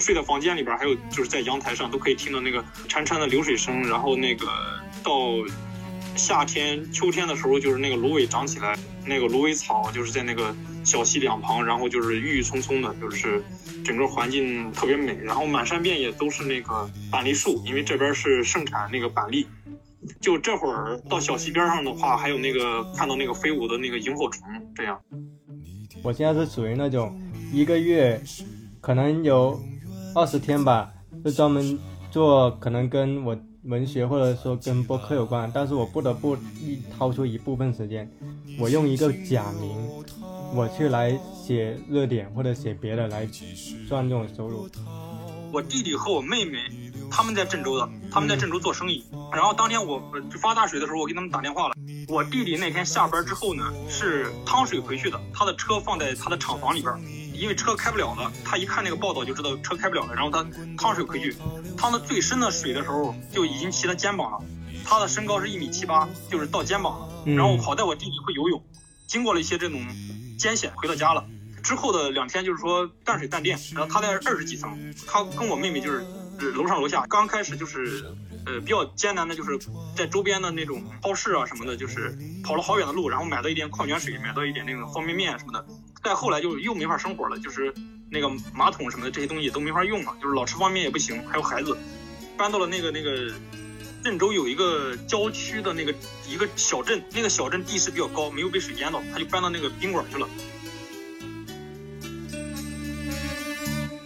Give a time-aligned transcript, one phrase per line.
[0.00, 3.82] 睡的房间里边，还有就是在阳台上，都可以听到那个潺潺的流水声。
[3.84, 4.46] 然后那个
[5.02, 5.12] 到
[6.16, 10.54] 夏天、秋天的时候，就是那个芦苇长起来，那个芦苇草就是在那个
[10.84, 13.42] 小溪两旁，然后就是郁郁葱葱的，就是
[13.84, 15.16] 整个环境特别美。
[15.22, 19.46] 然后满山遍野都是那个板栗树，因为这边是盛产那个板栗。
[20.18, 24.42] 就这会儿到小溪边上的话，还有那个看到那个飞舞的那个萤火虫，
[24.74, 24.98] 这样。
[26.02, 27.20] 我现在是属于那种
[27.52, 28.20] 一个月
[28.80, 29.60] 可能有
[30.14, 30.90] 二十天吧，
[31.24, 31.78] 就专门
[32.10, 38.10] 做可能跟我文学或者说跟播客有关，但是我不得不一掏出一部分时间，
[38.58, 39.70] 我用一个假名，
[40.54, 43.28] 我去来写热点或者写别的来
[43.88, 44.68] 赚这种收入。
[45.52, 46.58] 我弟弟和我妹妹
[47.10, 49.04] 他们在郑州的，他们在郑州做生意。
[49.32, 50.00] 然后当天我
[50.40, 51.74] 发大水的时候，我给他们打电话了。
[52.08, 56.94] 我弟弟那天下班之后呢，是趟水回去的，他的车放在他的厂房里边，
[57.40, 58.30] 因为车开不了了。
[58.44, 60.46] 他一看那个报道就知道车开不了了，然后他
[60.76, 61.34] 趟水回去，
[61.76, 64.38] 趟到最深的水的时候就已经骑他肩膀了。
[64.84, 67.34] 他的身高是一米七八，就是到肩膀了。
[67.34, 68.62] 然后好在我弟弟会游泳，
[69.06, 69.80] 经过了一些这种
[70.38, 71.24] 艰险，回到家了。
[71.62, 76.04] 之后的两天就是说淡水淡电，然后他在二十几层，他跟我妹妹就是
[76.54, 77.06] 楼上楼下。
[77.08, 78.04] 刚开始就是
[78.46, 79.58] 呃比较艰难的，就是
[79.94, 85.64] 在周边的那种超市啊什么的，就是跑了好远的路，然后买到一点矿泉水，买到一点那种方便面什么的。
[86.02, 87.74] 再后来就又没法生活了，就是
[88.10, 91.76] 那个马桶什么的这些东西都没法用了，就是老吃方便面也不行，还有孩子，
[92.36, 93.30] 搬到了那个那个
[94.02, 95.94] 郑州有一个郊区的那个
[96.26, 100.26] 一个小镇，那个小镇地势比较高，没有被水淹到，他就搬到那个宾馆去了。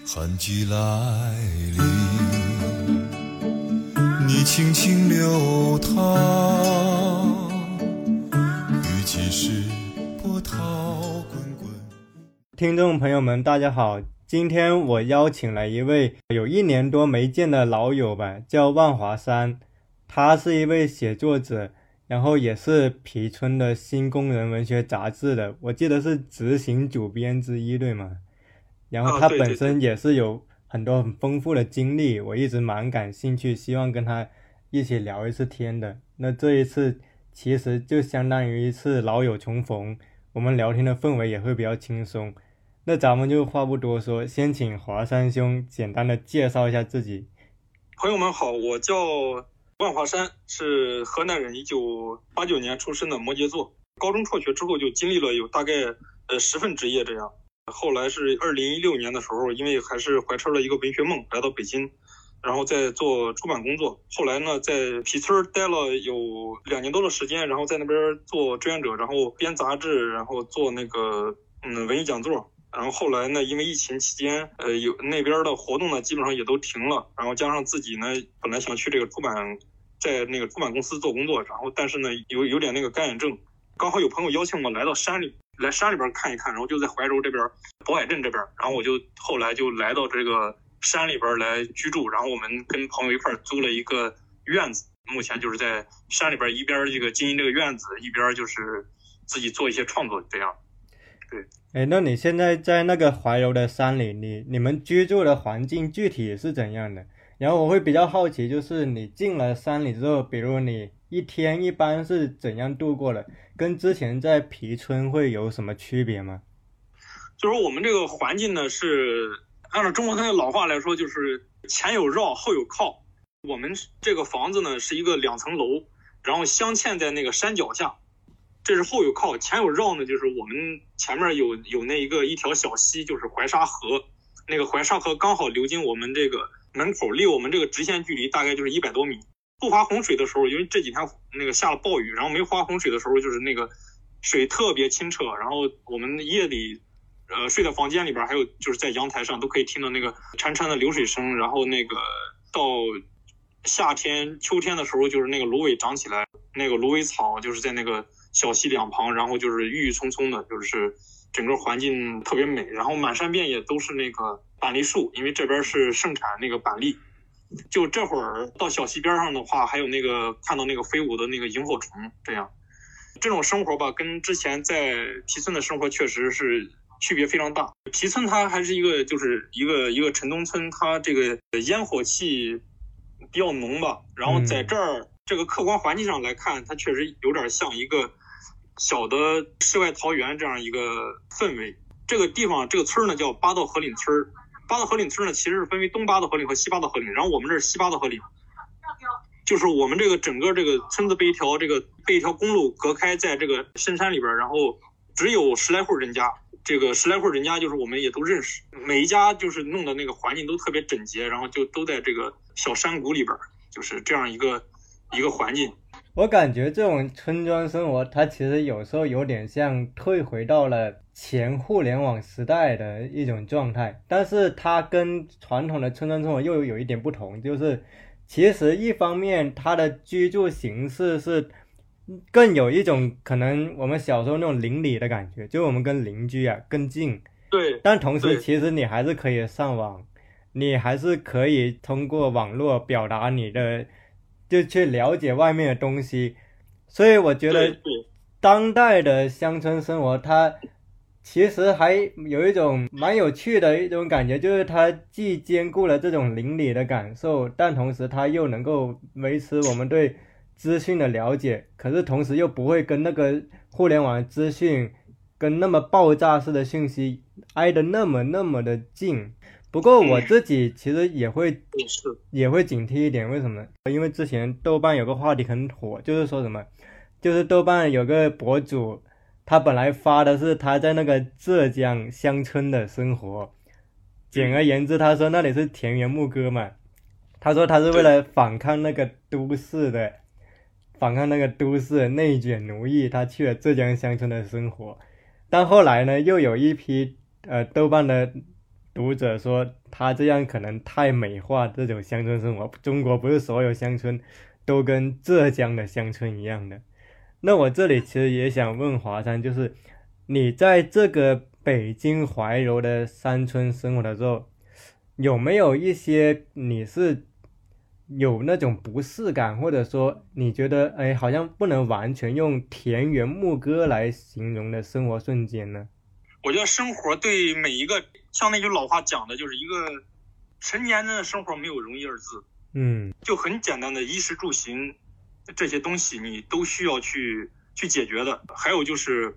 [0.04, 0.76] 寒季来
[1.76, 1.78] 临，
[4.26, 7.48] 你轻轻流淌，
[8.82, 9.62] 雨季是
[10.22, 11.03] 波涛。
[12.56, 19.58] 听众朋友们，大家好，今天我邀请了一位有一年多没见的老友吧，叫万华山，
[20.06, 21.72] 他是一位写作者，
[22.06, 28.18] 然后也是皮村的新工人文学杂志的，我记得是执行主编之一，对吗？
[28.88, 34.28] 然后他本身也是有很多很丰富的经历，我一直蛮感兴趣，希望跟他
[34.70, 35.98] 一起聊一次天的。
[36.18, 37.00] 那这一次
[37.32, 39.98] 其实就相当于一次老友重逢，
[40.34, 42.34] 我们聊天的氛围也会比较轻松。
[42.86, 47.28] 那咱们就话不多说，先请华山兄简单的介绍一下自己。
[47.96, 48.96] 朋友们好，我叫
[49.78, 53.76] 万华山，是河南人，一九八九年出生的摩羯座。
[54.00, 55.72] 高中辍学之后就经历了有大概
[56.26, 57.30] 呃十份职业这样。
[57.72, 61.88] 后来是二零一六年的时候，因为还是怀揣了一个文学梦，来到北京，
[62.44, 63.98] 然后在做出版工作。
[64.14, 66.14] 后来呢，在皮村待了有
[66.66, 72.52] 两年多的时间，然后在那边做志愿者，然后编杂志，然后做那个嗯文艺讲座。
[72.70, 77.08] 然后后来呢，因为疫情期间，呃，有那边的活动呢，基本上也都停了。
[77.16, 78.08] 然后加上自己呢，
[78.40, 79.58] 本来想去这个出版，
[80.00, 83.38] 在那个出版公司做工作，然后但是呢，有有点那个干眼症，
[83.78, 85.34] 刚好有朋友邀请我来到山里。
[85.58, 87.40] 来山里边看一看，然后就在怀柔这边
[87.86, 94.14] 渤海镇这边，然后我就后来就来到这个山里边来居住，然后我们跟朋友一块租了一个
[94.44, 98.86] 院子，目前就是在山里边一边这个经营这个院子，一边就是
[99.26, 100.54] 自己做一些创作这样。
[101.30, 107.06] 对，哎，那你现在在那个怀柔的山里，你你们居住的环境具体是怎样的？
[107.38, 113.26] 然后我会比较好奇，就是你进了山里之后，比如你一天一般是怎样度过的？
[113.56, 116.42] 跟之前在皮村会有什么区别吗？
[117.36, 119.28] 就是我们这个环境呢，是
[119.74, 123.02] 按照中国那个老话来说，就是前有绕，后有靠。
[123.42, 125.82] 我们这个房子呢是一个两层楼，
[126.22, 127.96] 然后镶嵌在那个山脚下，
[128.62, 129.36] 这是后有靠。
[129.36, 134.04] 前有绕呢，就是我们前面有有那一个一条小溪，就是怀沙河，
[134.46, 139.18] 那个怀沙河刚好流经我们这个门口，离我们这个直线距离大概就是一百多米。
[139.58, 141.00] 不发洪水的时候，因为这几天
[141.36, 143.68] 那个下了暴雨，然后没发洪水的时候，就是那个
[144.22, 145.24] 水特别清澈。
[145.34, 146.80] 然后我们夜里，
[147.34, 151.36] 呃，睡在房间里边，还有就是在阳台上，都可以听到那个潺潺的流水声。
[151.36, 151.96] 然后那个
[152.52, 152.62] 到
[153.64, 160.94] 夏天、秋天的时候，就是那个芦苇长起来，那个芦苇草就是在那个小溪两旁，然后就是郁郁葱葱的，就是
[161.32, 162.64] 整个环境特别美。
[162.64, 166.96] 然后满山遍野都是那个板栗树，因为这边是盛产那个板栗。
[167.70, 171.90] 就这会儿到小溪边上的话，还有那个看到那个飞舞的那个萤火虫，
[172.24, 172.50] 这样，
[173.20, 174.96] 这种生活吧，跟之前在
[175.26, 177.72] 皮村的生活确实是区别非常大。
[177.92, 182.60] 皮村它还是一个就是一个一个城东村，它这个烟火气
[183.32, 183.98] 比较浓吧。
[184.16, 188.12] 然后在这儿这个客观环境上来看，它确实有点像一个
[188.78, 189.16] 小的
[189.60, 190.80] 世外桃源这样一个
[191.30, 191.76] 氛围。
[192.06, 194.26] 这个地方这个村呢叫八道河岭村
[194.68, 198.20] 八道河岭村呢，其实是分为东八道河岭和西八道河岭，然后我们这是西八道河岭，
[199.44, 204.78] 就是我们这个整个这个村子被一条这个被一条公路隔开，在这个深山里边，然后
[205.14, 206.32] 只有十来户人家，
[206.64, 213.36] 这个十来户人家就是我们也都认识，每一家就是弄的那个环境都特别整洁，然后就都在这个小山谷里边，
[213.70, 214.64] 就是这样一个
[215.12, 215.70] 一个环境。
[216.14, 227.84] 我感觉这种村庄生活，它其实有时候有点像退回到了前互联网时代的一种状态，但是它跟传统的村庄生活又有一点不同，就是
[228.26, 231.50] 其实一方面它的居住形式是
[232.30, 237.20] 更有一种可能我们小时候那种邻里的感觉，就我们跟邻居啊更近。
[237.50, 237.80] 对。
[237.82, 240.04] 但同时，其实你还是可以上网，
[240.52, 243.86] 你还是可以通过网络表达你的。
[244.46, 246.36] 就去了解外面的东西，
[246.86, 247.76] 所以我觉得
[248.40, 250.54] 当代的乡村生活，它
[251.22, 251.94] 其实还
[252.28, 260.14] 有一种蛮有趣的一种感觉，就是它既兼顾了这种邻里的感受，但同时它又能够维持我们对
[260.56, 264.92] 资讯的了解，可是同时又不会跟那个互联网资讯
[265.36, 267.22] 跟那么爆炸式的信息
[267.54, 269.32] 挨得那么那么的近。
[269.70, 271.62] 不过我自己其实也会
[272.30, 273.66] 也会警惕一点，为什么？
[273.90, 276.64] 因为之前豆瓣有个话题很火，就是说什么，
[277.20, 279.02] 就是豆瓣有个博主，
[279.44, 283.52] 他本来发的是他在那个浙江乡村的生活，
[284.30, 286.70] 简而言之，他说那里是田园牧歌嘛，
[287.40, 290.12] 他说他是为了反抗那个都市的，
[290.98, 294.98] 反抗那个都市内卷奴役，他去了浙江乡村的生活，
[295.50, 298.32] 但后来呢，又有一批呃豆瓣的。
[298.94, 302.70] 读者说他这样可能太美化这种乡村生活。
[302.80, 304.20] 中国不是所有乡村
[304.64, 306.80] 都跟浙江的乡村一样的。
[307.40, 309.74] 那我这里其实也想问华山，就是
[310.26, 314.48] 你在这个北京怀柔的山村生活的时候，
[315.16, 317.24] 有没有一些你是
[318.08, 325.88] 有那种不适感，或者说你觉得哎好像不能完全用田园牧歌来形容的生活瞬间呢？
[326.42, 328.04] 我觉得生活对每一个。
[328.34, 330.02] 像那句老话讲的，就是一个
[330.58, 332.42] 成年人的生活没有容易二字，
[332.72, 334.92] 嗯，就很简单的衣食住行
[335.54, 338.42] 这些东西，你都需要去去解决的。
[338.48, 339.32] 还有就是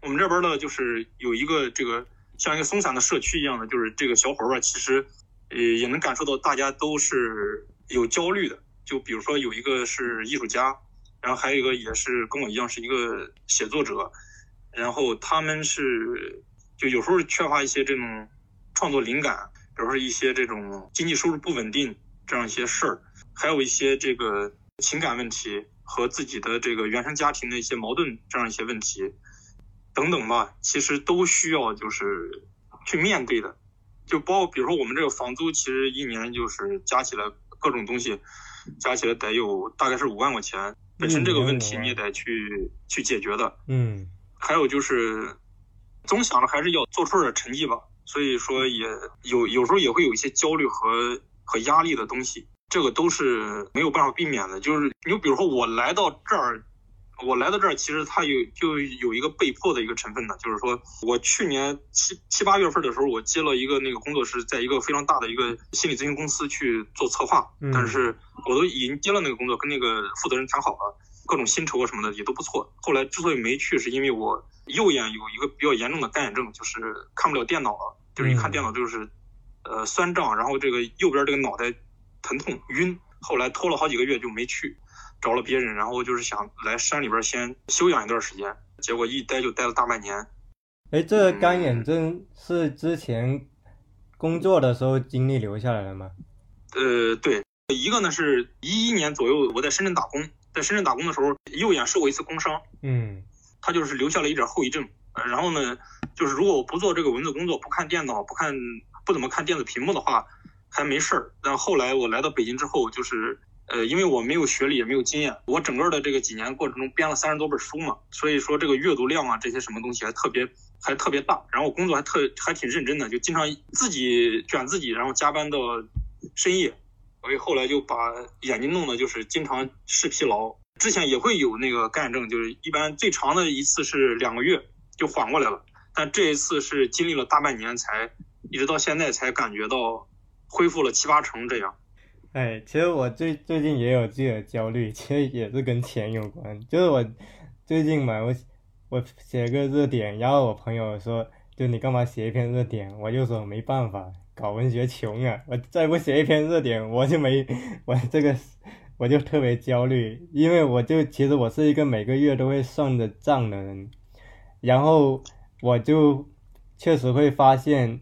[0.00, 2.06] 我们这边呢，就是有一个这个
[2.38, 5.04] 像一个松散的社区一样的，就是这个小伙伴其实
[5.50, 8.62] 呃也能感受到大家都是有焦虑的。
[8.84, 10.76] 就比如说有一个是艺术家，
[11.20, 14.10] 然后还有一个也是跟我一样是一个写作者，
[14.72, 16.42] 然后他们是
[16.76, 18.28] 就有时候缺乏一些这种。
[18.74, 21.96] 创作灵感，比如说一些这种经济收入不稳定
[22.28, 23.02] 这样一些事儿，
[23.34, 29.00] 还有一些这个情感问题和自己的这个原生家庭的一些矛盾这样一些问题
[29.92, 32.44] 等等吧，其实都需要就是
[32.86, 33.58] 去面对的。
[34.06, 37.24] 就包括比如说我们这个房租，其实一年就是加起来
[37.58, 38.20] 各种东西
[38.80, 43.58] 加起来得有大概是五万块钱，本身这个问题你也得去去解决的。
[43.66, 44.06] 嗯，
[44.38, 45.36] 还有就是
[46.04, 47.80] 总想着还是要做出点成绩吧。
[48.04, 48.86] 所以说也
[49.24, 54.60] 有有时候也会有一些焦虑和和压力的东西，这个都是没有办法避免的。
[54.60, 56.64] 就是你比如说我来到这儿，
[57.26, 70.96] 我来到这儿其实它有就有一个被迫的一个成分呢，就是说我去年七七八月份的时候，我接了一个那个工作是在一个非常大的一个心理咨询公司去做策划，但是我都已经接了那个工作，跟那个负责人谈好了，
[71.26, 72.72] 各种薪酬啊什么的也都不错。
[72.76, 76.80] 后来之所以没去，是因为我右眼有一个比较严重的干眼症，就是
[77.14, 77.96] 看不了电脑了。
[78.14, 79.08] 就是一看电脑就是，
[79.62, 81.72] 呃，酸胀，然后这个右边这个脑袋
[82.20, 84.76] 疼痛晕，后来拖了好几个月就没去，
[85.20, 90.26] 找了别人，然后就是想来山里边先休养一段时间，结果一待就待了大半年。
[90.90, 93.46] 哎，这干眼症是之前
[94.16, 96.10] 工作的时候经历留下来的吗？
[96.74, 97.42] 呃，对，
[97.74, 100.22] 一个呢是一一年左右我在深圳打工，
[100.54, 103.22] 在深圳打工的时候右眼受过一次工伤，嗯，
[103.60, 104.88] 他就是留下了一点后遗症。
[105.26, 105.76] 然后呢，
[106.14, 108.54] 就是如果我不做这个文字工作，不看电脑，不看
[109.04, 110.24] 不怎么看电子屏幕的话，
[110.68, 111.32] 还没事儿。
[111.42, 113.36] 但后来我来到北京之后，就是
[113.68, 120.48] 呃，因为我没有学历，也没有经验，我整个的这个几年过程中编了三十多本书嘛，所以说这个阅读量啊，这些什么东西还特别
[120.80, 121.44] 还特别大。
[121.52, 125.58] 然后工作还特还挺认真的，就经常自己卷自己，然后加班到
[126.34, 126.74] 深夜。
[127.20, 127.96] 所以后来就把
[128.40, 130.56] 眼睛弄得就是经常视疲劳。
[130.78, 134.62] 之前也会有那个干眼症，就是一般最长的一次是两个月。
[134.96, 138.10] 就缓过来了，但这一次是经历了大半年才，
[138.50, 140.08] 一直到现在才感觉到
[140.48, 141.76] 恢复了七八成这样。
[142.32, 146.60] 哎，其实我最最近也有自己的焦虑，其实也是跟钱有关。
[146.68, 147.04] 就是我
[147.64, 148.34] 最近嘛，我
[148.90, 152.96] 我写个热点，然后我朋友说就你干嘛写一篇热点？
[153.00, 155.40] 我就说没办法，搞文学穷啊！
[155.46, 157.46] 我再不写一篇热点，我就没
[157.86, 158.36] 我这个
[158.98, 163.90] 我就特别焦虑，因为我就其实我是一个每个月都会算着账的人，
[164.60, 165.24] 然后
[165.62, 166.28] 我就
[166.76, 168.00] 确实会发现，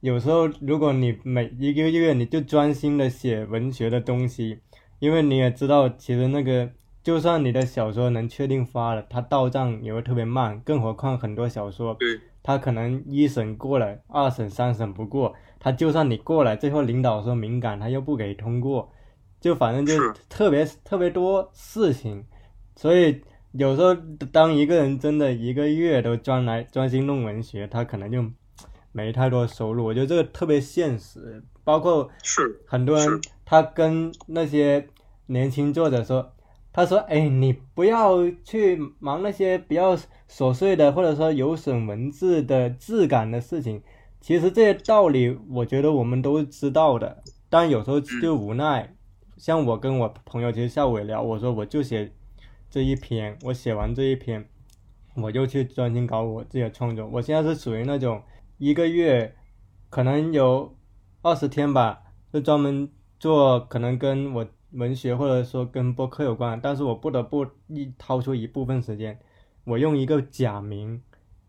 [0.00, 4.58] 有时候如果你每一个月你就专心的写文学的东西，
[4.98, 6.70] 因为你也知道，其实那个
[7.02, 11.94] 就算你的小说能确定发了，它到账也会特别慢，更何况很多小说。
[11.94, 12.20] 对。
[12.40, 18.90] 他可能一审过了，二审、三审不过，他就算你过了，最后领导说敏感，他又不给通过，
[19.38, 19.92] 就反正就
[20.30, 22.24] 特别特别多事情，
[22.74, 23.20] 所以
[23.52, 23.94] 有时候
[24.32, 28.24] 当一个人真的一个月都专来专心弄文学，他可能就
[28.92, 29.84] 没太多收入。
[29.84, 34.88] 我觉得这个特别现实，包括是很多人他跟那些
[35.26, 36.32] 年轻作者说。
[36.70, 39.96] 他说：“哎，你不要去忙那些比较
[40.30, 43.82] 琐碎的，或者说有损文字的质感的事情。
[44.20, 47.24] 其实这些道理，我觉得我们都知道的。
[47.48, 48.94] 但有时候就无奈。
[49.36, 52.12] 像我跟我朋友其实下午也聊，我说我就写
[52.70, 54.46] 这一篇，我写完这一篇，
[55.16, 57.08] 我就去专心搞我自己的创作。
[57.08, 58.22] 我现在是属于那种
[58.58, 59.34] 一个月
[59.88, 60.76] 可能有
[61.22, 69.18] 二十天吧，就专门做，可能跟我。”文学或者说跟播客有关，但是我不得不一掏出一部分时间，
[69.64, 71.02] 我用一个假名，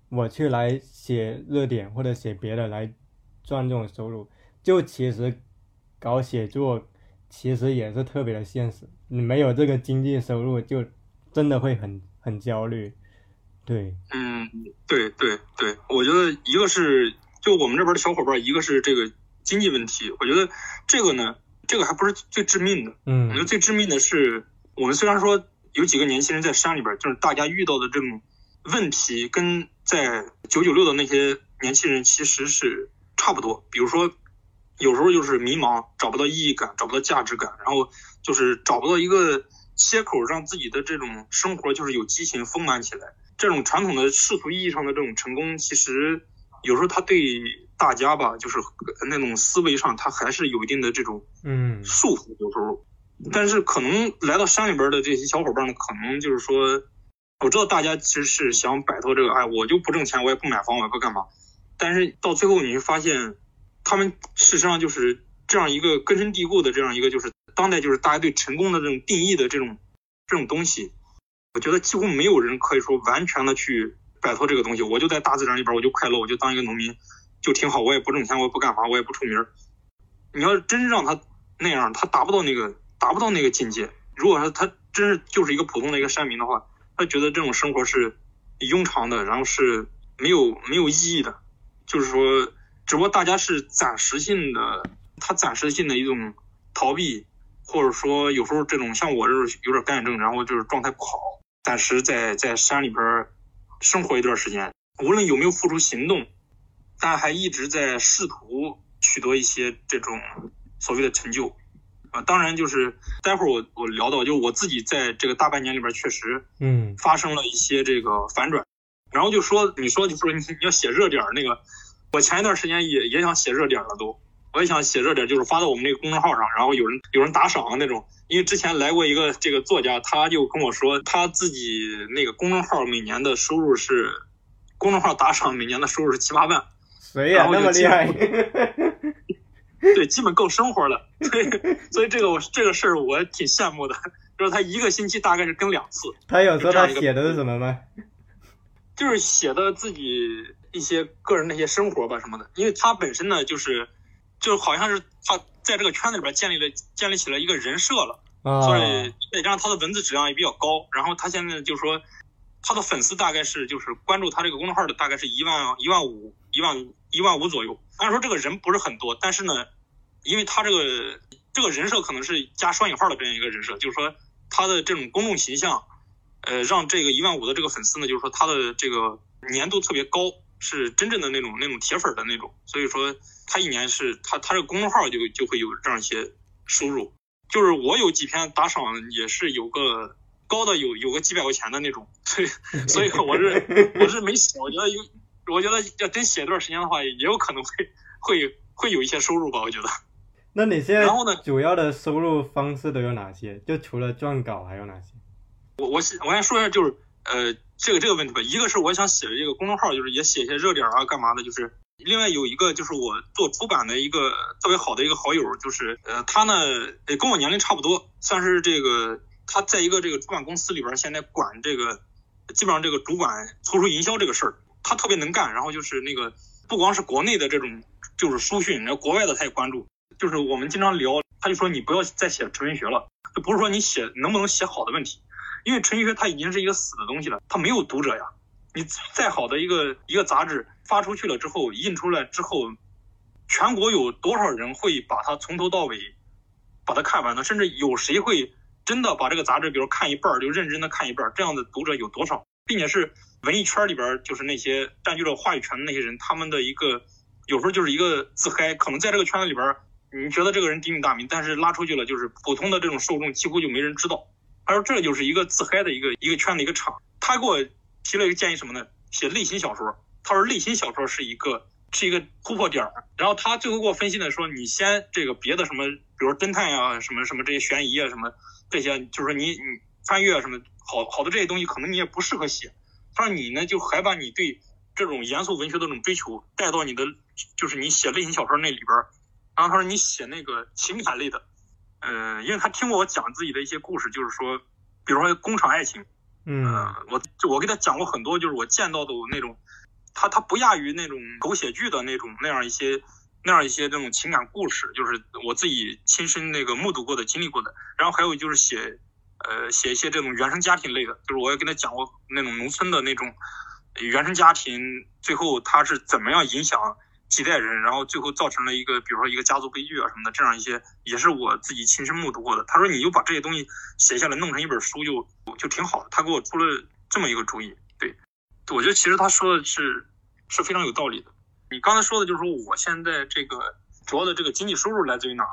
[0.08, 2.94] 我去来写热点或者写别的来
[3.44, 4.30] 赚这种收入。
[4.64, 5.42] 就其实
[6.00, 6.82] 搞写作
[7.28, 10.86] 其实也是特别的现实，你没有这个经济收入，就
[11.34, 12.94] 真的会很很焦虑。
[13.70, 14.50] 对，嗯，
[14.88, 19.12] 对对对，我觉得一个是就我们这边的小伙伴，一个是这个
[19.44, 20.50] 经济问题，我觉得
[20.88, 21.36] 这个呢。
[21.70, 28.24] 这个还不是最致命的，嗯，我觉得最致命的是，我们虽然说有几个年轻人在山里边，就是大家遇到的这种
[28.64, 33.68] 问题，跟在九九六的那些年轻人其实是差不多。
[33.70, 34.12] 比如说，
[34.80, 37.92] 有时候就是迷茫，找不到意义感，找不到价值感，然后
[38.24, 39.46] 就是找不到一个
[39.76, 43.14] 切口，让自己的这种生活就是有激情丰满起来。
[43.40, 46.22] 这种传统的世俗意义上的这种成功，其实
[46.62, 47.18] 有时候他对。
[47.80, 48.58] 大家吧，就是
[49.10, 52.86] 那种思维上，他还是有一定的这种嗯束缚，有时候。
[53.32, 56.84] 但是可能来到山里边的这些小伙伴呢，可能就是说，
[57.40, 61.28] 我知道大家其实是想摆脱这个，哎，我就不挣钱，我也不买房，我也不干嘛。
[61.78, 63.38] 但是到最后你会发现，
[63.86, 69.78] 他们事实上就是这样一个根深蒂固的这样一个，就是当代就是大家对成功的这种定义的这种
[70.28, 70.92] 这种东西。
[71.54, 74.84] 我觉得几乎没有人可以说完全的去摆脱这个东西。
[74.84, 76.96] 我就在大自然里边，我就快乐，我就当一个农民。
[77.42, 79.46] 就挺好，我也不挣钱，我也不干嘛，我也不出名。
[80.34, 81.22] 你要真让他
[81.58, 83.90] 那样，他达不到那个，达不到那个境界。
[84.16, 86.66] 如果说他真是就是一个普通的一个山民的话，
[86.98, 88.18] 他觉得这种生活是
[88.60, 89.88] 庸常的，然后是
[90.18, 91.40] 没有没有意义的。
[91.86, 92.52] 就是说，
[92.86, 94.84] 只不过大家是暂时性的，
[95.22, 96.34] 他暂时性的一种
[96.74, 97.26] 逃避，
[97.66, 101.39] 或者说有时候这种像我这种有点干眼症，然后就是状态不好，
[101.70, 103.28] 暂时在在山里边
[103.80, 104.74] 生活一段时间，
[105.04, 106.26] 无论有没有付出行动。
[107.00, 110.20] 但还一直在试图取得一些这种
[110.80, 111.56] 所谓的成就，
[112.10, 118.66] 啊，当然就是待会儿我我聊到，就我自己在这个大半年里边确实，嗯，发生了一些这个反转，
[119.12, 121.62] 然后就说你说你说你你要写热点那个，
[122.14, 124.20] 我前一段时间也也想写热点了都，
[124.54, 131.82] 我也想写热点，就是发到我们那个公众号上，然后有人有人打赏那种，因为之前来过一个这个作家，他就跟我说他自己
[132.16, 134.10] 那个公众号每年的收入是，
[134.78, 136.64] 公众号打赏每年的收入是七八万。
[137.00, 137.48] 谁呀？
[137.52, 138.12] 那么厉害？
[139.82, 141.08] 对，基本够生活了。
[141.22, 141.50] 所以，
[141.92, 143.96] 所以这个我这个事儿我挺羡慕的。
[144.38, 146.08] 就是他一个星期大概是更两次。
[146.28, 147.78] 他有说他写的是什么吗？
[148.96, 152.50] 就是写的自己一些个人的一些生活吧什么的。
[152.56, 153.90] 因为他本身呢，就是
[154.40, 160.88] 就好像是他在这个圈子里边建立了建立起了一个人设了，所以再加上他的文字质量也比较高。
[160.92, 162.02] 然后他现在就是说。
[162.62, 167.80] 他的粉丝大概是就是关注他这个公众号的大概是一万一万五一万一万五左右。
[167.96, 169.66] 按说这个人不是很多，但是呢，
[170.24, 171.22] 因为他这个
[171.54, 174.14] 这个人设可能是加双引号的这样一个人设，就是说
[174.50, 175.86] 他的这种公众形象，
[176.42, 179.20] 呃，让这个一万五的这个粉丝呢，就是说他的这个
[179.54, 180.20] 粘度特别高，
[180.60, 182.54] 是真正的那种那种铁粉的那种。
[182.66, 183.16] 所以说
[183.48, 186.32] 他一年是他他这个公众号就就会有这样一些
[186.66, 187.14] 收入。
[187.50, 190.16] 就是我有几篇打赏也是有个。
[190.50, 192.48] 高的有有个几百块钱的那种，所以
[192.88, 195.00] 所以我是 我是没写，我觉得有，
[195.54, 197.70] 我觉得要真写一段时间的话，也有可能会
[198.20, 199.88] 会会有一些收入吧，我觉得。
[200.54, 201.40] 那你现在然后呢？
[201.46, 203.60] 主要的收入方式都有哪些？
[203.60, 205.14] 就除了撰稿还有哪些？
[205.78, 206.98] 我我先我先说一下，就是
[207.30, 211.74] 呃，这个这个问题吧，一个是我想写这个公众号，就是也写一些热点啊，干嘛的，就是。
[212.02, 214.32] 另外有一个就是我做出版的一个
[214.62, 216.54] 特别好的一个好友，就是呃，他呢
[217.20, 222.00] 跟我年龄差不多，算是这个他在一个这个出版公司里边，现在管这个
[222.56, 226.32] 基本上这个主管图书营销这个事儿，他特别能干，然后就是那个
[226.70, 227.84] 不光是国内的这种
[228.18, 229.86] 就是书讯，然后国外的他也关注，
[230.18, 235.20] 就是我们经常聊，他就说你不要再写纯文学了，就不是说你写能不能写好的问题。
[235.64, 238.24] 因为纯学它已经是一个死的东西了，它没有读者呀。
[238.76, 242.72] 你再好的一个一个杂志发出去了之后，印出来之后，
[243.48, 245.98] 全国有多少人会把它从头到尾
[246.86, 247.44] 把它看完呢？
[247.44, 248.54] 甚至有谁会
[248.86, 251.32] 真的把这个杂志，比如看一半就认真的看一半？
[251.36, 252.46] 这样的读者有多少？
[252.66, 253.12] 并且是
[253.42, 257.02] 文艺圈里边就是那些占据了话语权的那些人，他们的一个
[257.48, 259.76] 有时候就是一个自嗨，可能在这个圈子里边，
[260.12, 264.28] 你觉得这个人鼎鼎大名，但是拉出去了就是普通的这种受众几乎就没人知道。
[264.70, 267.02] 他说这就是一个自嗨的一个一个圈的一个场。
[267.20, 267.58] 他给我
[268.04, 268.86] 提了一个建议什么呢？
[269.10, 270.06] 写类型小说。
[270.24, 272.88] 他说类型小说是一个是一个突破点。
[273.18, 278.32] 然后他最后给我分析的说，你先这个别的什么，比如侦探呀，什么什么这些悬疑啊，什么
[278.70, 279.58] 这些，就是说你你
[280.06, 282.72] 穿越什么好好的这些东西，可能你也不适合写。
[283.16, 284.62] 他说你呢就还把你对
[284.94, 287.06] 这种严肃文学的这种追求带到你的
[287.58, 288.88] 就是你写类型小说那里边。
[289.58, 291.42] 然后他说你写那个情感类的。
[292.02, 294.58] 嗯，因为他听过我讲自己的一些故事，就是说，
[295.06, 296.06] 比如说工厂爱情，
[296.46, 296.66] 嗯，
[297.10, 299.58] 我就我给他讲过很多，就是我见到的那种，
[300.14, 303.02] 他他不亚于那种狗血剧的那种那样一些
[303.44, 307.76] 那样一些那种情感故事，就是我自己亲身那个目睹过的、经历过的。
[307.98, 309.00] 然后还有就是写，
[309.48, 313.34] 呃，写一些这种原生家庭类的，就是我也跟他讲过那种农村的那种
[314.00, 314.82] 原生家庭，
[315.22, 316.80] 最后他是怎么样影响。
[317.30, 322.64] 几代人，然后最后造成了一个，比如说一个家族悲剧啊什么的，这样一些也是我自己亲身目睹过的。
[322.68, 323.68] 他说你就把这些东西
[324.00, 326.10] 写下来，弄成一本书就就挺好的。
[326.10, 328.18] 他给我出了这么一个主意，对，
[328.72, 330.08] 我觉得其实他说的是
[330.48, 331.32] 是非常有道理的。
[331.70, 333.58] 你刚才说的就是说我现在这个
[334.08, 335.46] 主要的这个经济收入来自于哪？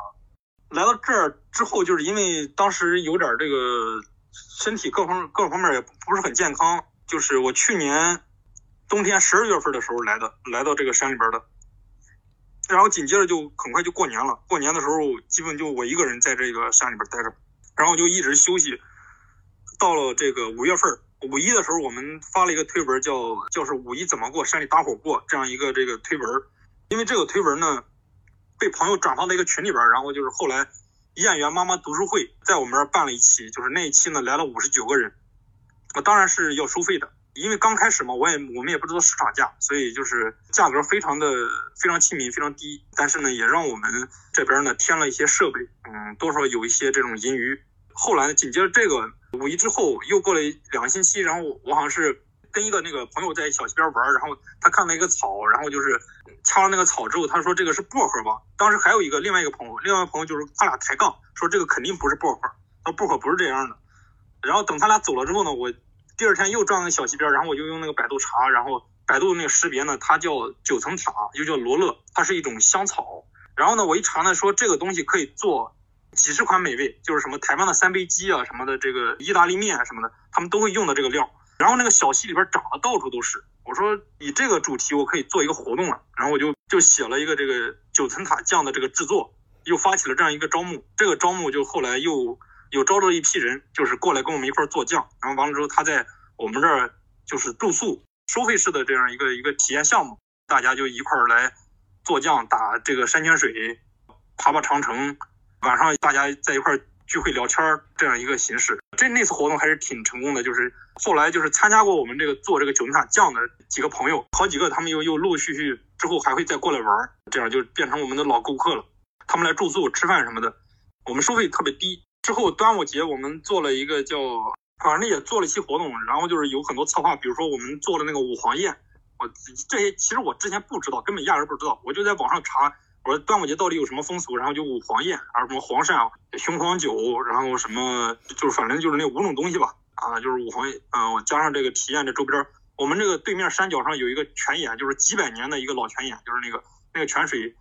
[0.70, 4.00] 来到这儿之后，就是因为当时有点这个
[4.32, 8.22] 身体各方各方面也不是很健康，就是我去年
[8.88, 11.44] 冬天十二月份的时候来的，来到这个山里边的。
[12.68, 14.98] 然后紧接着就很快就过年了，过年的时候
[15.28, 17.32] 基本就我一个人在这个山里边待着，
[17.76, 18.80] 然后就一直休息，
[19.78, 23.12] 到了这个五月份五一的时候，我们发了一个推文，叫
[23.50, 26.42] 叫是五一怎么过，山里搭伙过这样一个这个推文，
[26.88, 27.84] 因为这个推文呢
[28.58, 30.68] 被朋友转发到一个群里边，然后就是后来
[31.14, 35.14] 燕园妈妈读书会在我们这儿办了一期，就是那一期呢来了五十九个人，
[35.94, 37.12] 我当然是要收费的。
[37.36, 41.26] 因为刚开始嘛，我也我们也不知道市场价，所以就是价格非常的
[41.78, 42.84] 非常亲民，非常低。
[42.94, 47.62] 但是呢，也让我们这边呢添了一些设备，嗯，多少有一些这种盈余。
[47.92, 50.40] 后来呢，紧接着这个五一之后又过了
[50.72, 56.00] 两个星期，然后我好像是跟一个那个朋友在小溪边玩，然后他看到一个草，然后就是
[56.42, 58.40] 掐了那个草之后，他说这个是薄荷吧？
[58.56, 62.50] 当时还有一个另外一个朋友，另外一个朋友就是他俩抬杠说这个肯定不是薄荷，
[62.84, 63.76] 说薄荷不是这样的。
[64.42, 65.70] 然后等他俩走了之后呢，我。
[66.16, 70.30] 第二天又转个小溪边，然后我就用那个百度查，然后百度那个识别呢，它叫
[70.64, 73.24] 九层塔，又叫罗勒，它是一种香草。
[73.54, 75.76] 然后呢，我一查呢，说这个东西可以做
[76.12, 81.30] 几十款美味，就是什么台湾的三杯鸡啊，什么的这个意大利面啊什么的，他们都会用的这个料。
[81.58, 90.82] 然后那个小溪里边长的到处都是，我说以这个主题我可以做一个活动了，然后我就就写了一个这个九层塔酱的这个制作，又发起了这样一个招募。
[90.96, 92.38] 这个招募就后来又。
[92.76, 101.54] 有招着一批人，就是过来跟我们一块儿做酱，然后完了之后，他在我们这儿就是住宿收费式的这样一个一个体验项目，大家就一块儿来
[102.04, 103.80] 做酱，打这个山泉水，
[104.36, 105.16] 爬爬长城，
[105.62, 108.78] 晚上大家在一块儿聚会聊天这样一个形式。
[108.98, 118.84] 这那次活动还是挺成功的，就是后来就是参加过我们这个做这个九层塔酱的几个朋友，好几个他们又又陆陆续续之后还会再过来玩，这样就变成我们的老顾客了。
[119.26, 120.54] 他们来住宿吃饭什么的，
[121.06, 122.02] 我们收费特别低。
[122.26, 124.18] 之后端午节我们做了一个叫，
[124.82, 128.76] 反正也做了一期活动，然后就是有很多策划，比如说我们做了那个五黄宴，
[129.20, 129.30] 我
[129.68, 142.44] 这些其实我之前不知道，根本压根不知道，我就在网上查，我说端午节到底有什么风俗，然后就五黄宴，还有什么黄鳝、雄黄酒，然后什么就是反正就是那五种东西吧，啊，就是五黄，嗯，加上这个体验这周边，
[142.76, 147.54] 我们这个对面山脚上有一个泉眼，就是几百年的一个老泉眼，就是那个那个泉水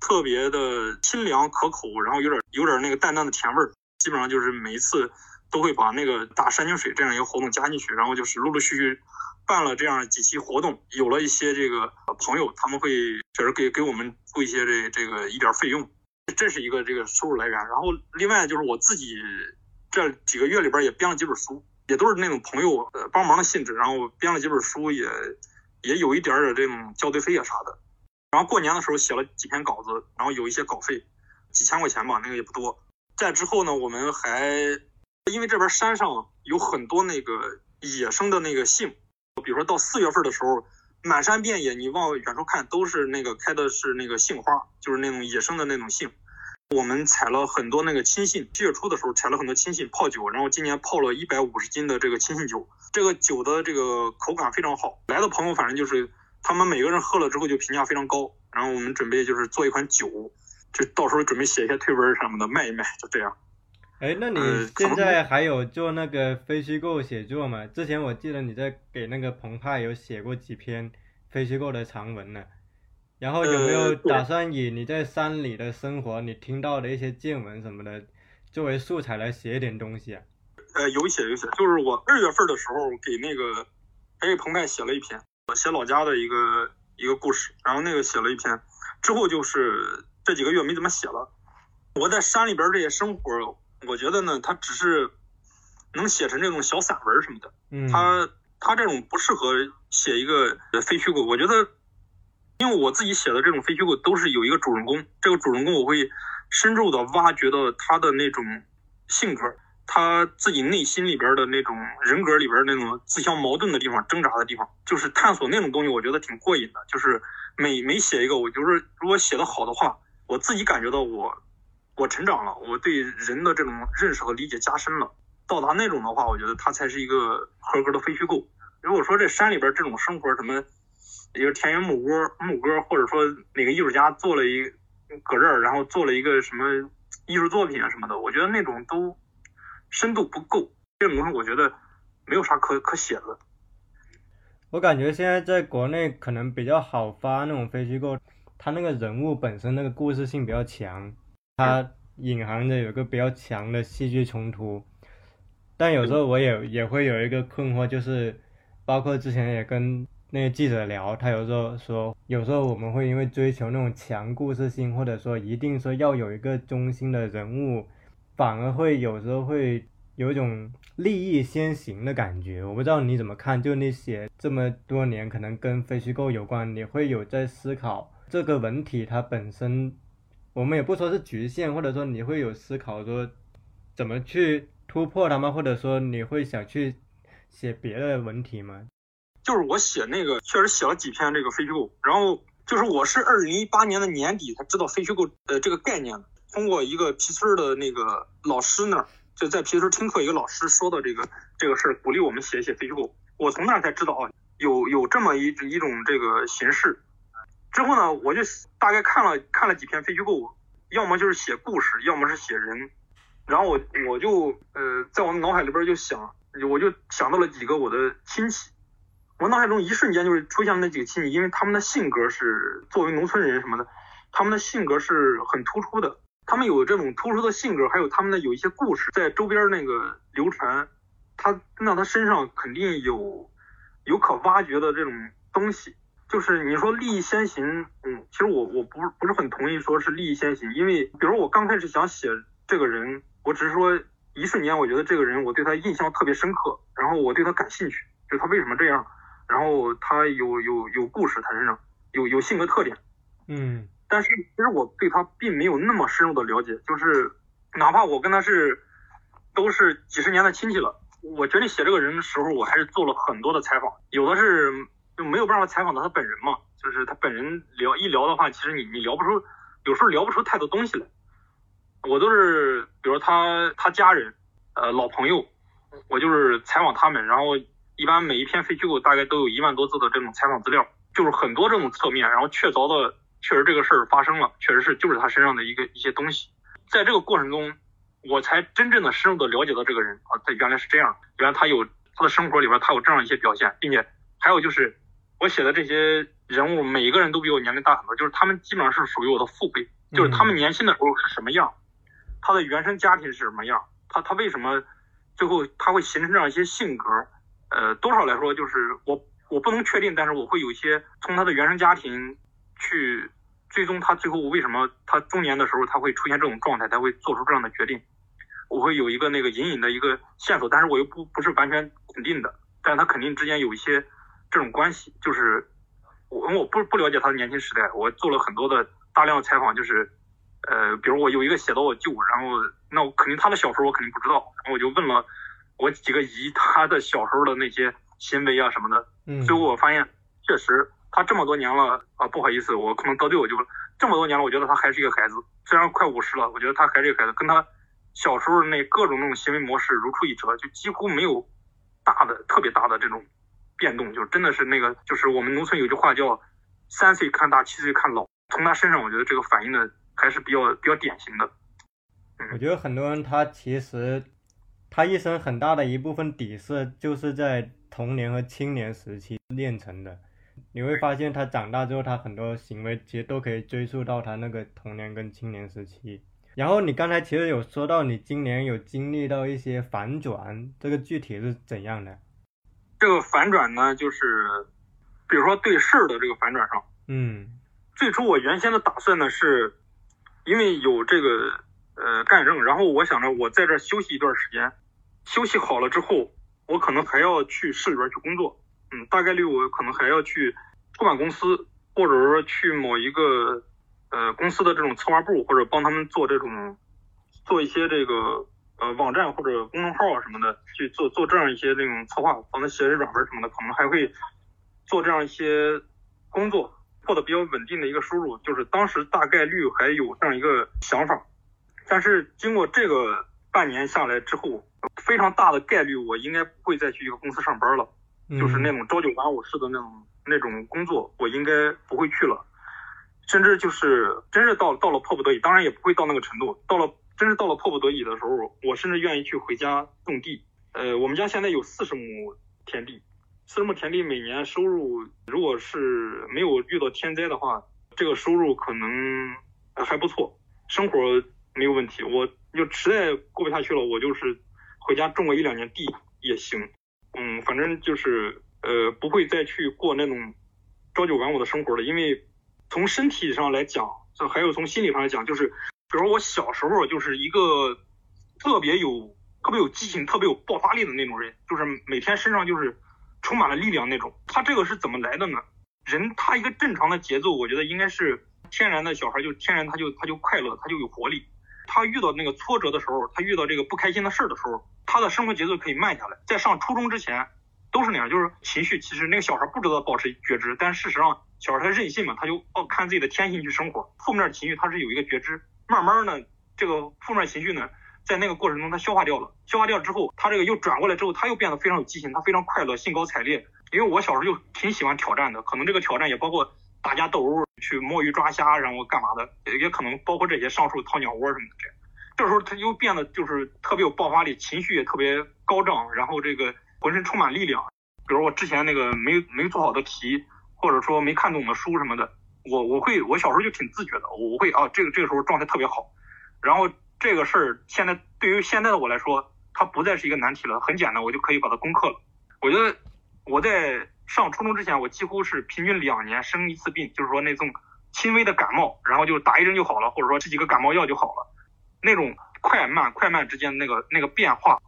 [0.00, 3.70] 特别的清凉可口，然后有点有点那个淡淡的甜味儿。
[3.98, 5.10] 基本上就是每一次
[5.50, 9.00] 都会把那个打山泉水这样一个活动加进去，然后就是陆陆续续
[9.46, 12.90] 办了这样几期活动，有了一些这个朋友，他们会
[13.32, 15.88] 就是给给我们付一些这这个一点费用，
[16.36, 17.58] 这是一个这个收入来源。
[17.58, 19.16] 然后另外就是我自己
[19.90, 25.08] 这几个月里边也编了几本书，也都是那种朋友帮忙的性质，然后编了几本书，也
[25.82, 27.78] 也有一点点这种校对费啊啥的。
[28.32, 31.06] 然后过年的时候写了几篇稿子，然后有一些稿费，
[31.52, 32.82] 几千块钱吧，那个也不多。
[33.16, 34.50] 再之后呢，我们还
[35.32, 38.94] 因为这边山上有很多那个野生的那个杏，
[39.42, 40.66] 比如说到四月份的时候，
[41.02, 46.10] 满山遍野，你往远处看都是那个开的是那个杏花，就是那种野生的那种杏。
[46.74, 54.98] 我们采了很多那个青杏，七月初的时候采了很多青杏泡酒，然后今年泡了一百五十斤的这个青杏酒，这个酒的这个口感非常好。
[55.06, 56.10] 来的朋友反正就是
[56.42, 60.10] 他们每个人喝了之后就评价非常高，然后我们准备就是做一款酒，
[60.72, 63.36] 就到时候准备写一些推文什么的卖一卖，就这样。
[63.98, 64.38] 哎，那你
[64.76, 67.66] 现在还有做那个非虚构写作吗？
[67.66, 70.92] 之前我记得你在给那个澎湃有写过几篇
[71.30, 72.44] 非虚构的长文呢。
[73.18, 78.04] 然后有没有打算以你在山里的生活，你听到的一些见闻什么的，
[78.52, 80.22] 作为素材来写一点东西啊？
[80.74, 83.66] 呃，有写有写，就是我二月份的时候给那个
[84.20, 88.60] 黑日澎湃写了一篇，我写老家的一个一个故事，然后那个写了一篇，
[89.00, 91.32] 之后就是这几个月没怎么写了。
[91.94, 95.10] 我在山里边这些生活，我觉得呢，它只是
[95.94, 99.54] 能写成这种小散文什么的，嗯，它它这种不适合
[99.88, 101.68] 写一个非虚构，我觉得。
[102.58, 106.08] 因为我自己写的这种非虚构都是有一个主人公，这个主人公我会
[106.48, 108.42] 深入的挖掘到他的那种
[109.08, 109.42] 性格，
[109.86, 116.80] 他自己内心里边的那种人格里边那种自相矛盾的地方、挣扎的地方，就是探索那种东西，我觉得挺过瘾的。
[116.88, 117.20] 就是
[117.58, 121.42] 每每写一个，我就是如果写的好的话，我自己感觉到我
[121.96, 125.12] 我成长了，我对人的这种认识和理解加深了。
[125.46, 128.46] 到达那种的话，我觉得他才是一个合格的非虚构。
[128.82, 130.64] 如果说这山里边这种生活什么。
[131.34, 133.22] 一个田园牧歌，牧歌，或者说
[133.54, 134.62] 哪个艺术家做了一
[135.22, 136.90] 搁这儿，然后做了一个什么
[137.26, 139.18] 艺术作品啊什么的，我觉得那种都
[139.90, 141.70] 深度不够，这种东西我觉得
[142.24, 143.38] 没有啥可可写的。
[144.70, 148.16] 我感觉现在在国内可能比较好发那种非虚构，
[148.58, 151.12] 他那个人物本身那个故事性比较强，
[151.56, 154.82] 他隐含着有个比较强的戏剧冲突。
[155.76, 158.40] 但有时候我也也会有一个困惑，就是
[158.84, 160.06] 包括之前也跟。
[160.30, 167.86] 那个记者聊，他有时候说，有时候我们会因为追求那种强故事性，或者说一定说要有一个中心的人物，
[168.34, 172.62] 反而会有时候会有一种利益先行的感觉。
[172.64, 179.96] 我不知道你怎么看，就你写这么多年，可能跟非虚构有关，你会有在思考这个文体它本身，
[180.52, 183.30] 我们也不说是局限，或者说你会有思考说
[183.94, 185.52] 怎么去突破它吗？
[185.52, 186.96] 或者说你会想去
[187.48, 188.86] 写别的文体吗？
[189.44, 206.98] 就是我写那个，确实写了几篇这个非虚构，然后就是我是二零一八年的年底才知道非虚构呃这个概念的，通过一个皮村的那个老师那儿，就在皮村听课一个老师说的这个这个事儿，鼓励我们写一写非虚构，我从那儿才知道啊，有有这么一一种这个形式，
[207.76, 208.40] 之后呢，我就
[208.78, 210.56] 大概看了看了几篇非虚构，
[210.92, 212.90] 要么就是写故事，要么是写人，
[213.46, 216.34] 然后我我就呃在我脑海里边就想，
[216.70, 218.70] 我就想到了几个我的亲戚。
[219.38, 223.86] 我脑海中一瞬间就是出现了那几个亲戚，因为他们的性格是作为农村人什么的，
[224.32, 226.18] 他们的性格是很突出的。
[226.46, 230.88] 他们有这种突出的性格，还有他们的有一些故事在周边那个流传，
[231.36, 233.50] 他那他身上肯定有
[234.04, 235.12] 有可挖掘的这种
[235.52, 235.94] 东西。
[236.28, 242.28] 就是你说利益先行，嗯，其实我我不不是很同意说是利益先行，因为比如我刚开始想写
[242.66, 243.98] 这个人，我只是说
[244.34, 249.06] 一瞬间我觉得这个人我对他印象特别深刻，然后我对他感兴趣，就他为什么这样。
[249.48, 251.78] 然后他有有有故事，他身上
[252.10, 252.96] 有有性格特点，
[253.46, 257.30] 嗯，但是其实我对他并没有那么深入的了解，就是
[257.74, 258.76] 哪怕我跟他是
[259.54, 264.72] 都是几十年的亲戚了，我决定写这个人的时候，我还是做了很多的采访，有的是
[265.16, 269.44] 就没有办法采访到他本人嘛，就是他本人聊一聊的话，其实你你聊不出，
[269.84, 271.06] 有时候聊不出太多东西来，
[272.02, 274.34] 我都是比如他他家人，
[274.74, 275.46] 呃老朋友，
[276.08, 277.56] 我就是采访他们，然后。
[277.98, 286.50] 一般每一篇非虚构大概都有一万多字的这种采访资料，就是很多这种侧面，然后确凿的确实这个事儿发生了，确实是就是他身上的一个一些东西。
[286.90, 287.72] 在这个过程中，
[288.28, 294.06] 我才真正的深入的了解到这个人啊，他原来是这样，原来他有他的生活里边他有这样一些表现，并且
[294.38, 294.94] 还有就是
[295.38, 301.72] 我写的这些人物每一个人都比我年龄大很多，就是他们基本上是属于我的父辈，就是他们年轻的时候是什么样，
[302.40, 304.82] 他的原生家庭是什么样，他他为什么
[305.36, 307.06] 最后他会形成这样一些性格。
[307.68, 309.20] 呃，多少来说，就是我
[309.50, 312.36] 我不能确定，但是我会有一些从他的原生家庭
[312.78, 313.28] 去
[313.68, 318.00] 追踪他最后为什么他中年的时候他会出现这种状态，他会做出这样的决定。
[318.68, 324.04] 我会有一个那个隐隐的一个线索，但是我又不不是完全肯定的，但是他肯定之间有一些
[324.50, 325.66] 这种关系，就是
[326.28, 330.10] 我我不不了解他的年轻时代，我做了很多的大量的采访，就是
[330.68, 332.56] 呃，比如我有一个写到我舅，然后
[332.90, 335.24] 那我肯定他的小时候我肯定不知道，然后我就问了
[335.78, 340.06] 我几个姨他的小时候的那些行为啊什么的，嗯，最后我发现
[340.42, 343.66] 确实他这么多年了啊，不好意思，我可能得罪我舅了，
[343.98, 347.66] 这么多年了，我觉得他还是一个孩子，虽然快五十了，我觉得他还是一个孩子，跟他。
[348.18, 351.46] 小时候那各种那种行为模式如出一辙，就几乎没有
[352.02, 353.22] 大的特别大的这种
[353.76, 356.40] 变动，就真的是那个，就是我们农村有句话叫
[356.88, 358.26] “三岁看大，七岁看老”。
[358.54, 361.50] 从他身上，我觉得这个反映的还是比较比较典型的。
[362.52, 364.22] 我觉得很多人他其实
[364.88, 370.20] 他一生很大的一部分底色就是在童年和青年时期练成的。
[370.72, 376.22] 你会发现他长大之后，他很多行为其实都可以追溯到他那个童年跟青年时期。
[376.54, 382.18] 然后你刚才其实有说到，你今年有经历到一些反转，这个具体是怎样的？
[382.98, 384.66] 这个反转呢，就是
[385.28, 387.48] 比如说对事儿的这个反转上，嗯，
[387.94, 389.74] 最初我原先的打算呢，是
[390.44, 391.60] 因为有这个
[391.96, 394.72] 呃干政，然后我想着我在这休息一段时间，
[395.24, 396.32] 休息好了之后，
[396.66, 398.60] 我可能还要去市里边去工作，
[398.92, 400.54] 嗯，大概率我可能还要去
[400.92, 403.62] 出版公司，或者说去某一个。
[404.08, 406.78] 呃，公司的这种策划部，或者帮他们做这种，
[407.44, 408.46] 做一些这个
[408.78, 414.12] 呃网站或者公众号啊什么的，去做做这样一些那种策划，帮他写写软文什么的，可能还会
[414.86, 415.80] 做这样一些
[416.30, 416.72] 工作，
[417.04, 418.36] 获得比较稳定的一个收入。
[418.38, 421.20] 就是当时大概率还有这样一个想法，
[421.88, 424.66] 但是经过这个半年下来之后，
[425.02, 427.88] 非常大的概率我应该不会再去一个公司上班了，
[428.38, 431.52] 就是那种朝九晚五式的那种那种工作，我应该
[431.88, 432.44] 不会去了。
[433.28, 436.62] 甚至就是真是到到了迫不得已，当然也不会到那个程度。
[436.68, 440.44] 到了真是到了迫不得已的时候，我甚至愿意去回家种地。
[440.72, 443.00] 呃，我们家现在有四十亩田地，
[443.46, 447.62] 四十亩田地每年收入，如果是没有遇到天灾的话，
[447.96, 448.88] 这个收入可能
[449.74, 450.98] 还不错，生活
[451.54, 452.02] 没有问题。
[452.02, 454.38] 我就实在过不下去了，我就是
[454.78, 455.84] 回家种个一两年地
[456.20, 456.68] 也行。
[457.18, 460.34] 嗯，反正就是呃，不会再去过那种
[460.94, 462.22] 朝九晚五的生活了，因为。
[462.68, 463.88] 从身体上来讲，
[464.28, 465.52] 还有从心理上来讲，就是
[465.90, 467.74] 比如我小时候就是一个
[468.38, 472.76] 特别有、特别有激情、特别有爆发力的那种人，就是每天身上就是
[473.22, 474.12] 充满了力量那种。
[474.26, 475.38] 他这个是怎么来的呢？
[475.84, 481.24] 人他一个正常的节奏，我觉得应该是天然的小孩就天然他就他就快乐，他就有活力。
[481.68, 486.16] 他遇到那个挫折的时候，他遇到这个不开心的事儿的时候，他的生活节奏可以慢下来。
[486.26, 487.28] 在上初中之前
[487.70, 491.22] 都是那样，就是情绪其实那个小孩不知道保持觉知，但事实上。
[491.38, 493.94] 小孩他任性嘛，他就哦看自己的天性去生活。
[493.98, 496.12] 负面情绪他是有一个觉知，慢慢呢，
[496.56, 497.68] 这个负面情绪呢，
[498.04, 503.44] 在那个过程中他消化掉了，消化掉之后，他这个又转过来之后，他又变得非常有激情，他非常快乐，兴高采烈。
[503.72, 511.56] 因为我小时候就挺喜欢挑战的，可能这个挑战也包括打架斗殴，去摸鱼抓虾，然后干嘛的，也也可能包括这些上树掏鸟窝什么的。
[511.58, 517.62] 这这时候他又变得就是特别有爆发力，情绪也特别高涨，然后这个浑身充满力量。
[518.06, 520.24] 比如我之前那个没没做好的题。
[520.58, 522.10] 或者说没看懂的书什么的，
[522.50, 525.86] 我我会我小时候就挺自觉的，我会啊这个这个时候状态特别好，
[526.42, 532.00] 然后这个事儿现在对于现在的我来说，它不再是一个难题了，很简单，我就可以把它攻克了。
[532.40, 532.76] 我觉得
[533.24, 537.50] 我在上初中之前，我几乎是平均两年生一次病，就是说那种
[537.92, 541.34] 轻微的感冒，然后就打一针就好了，或者说吃几个感冒药就好了，
[541.82, 544.58] 那种快慢快慢之间的那个那个变化，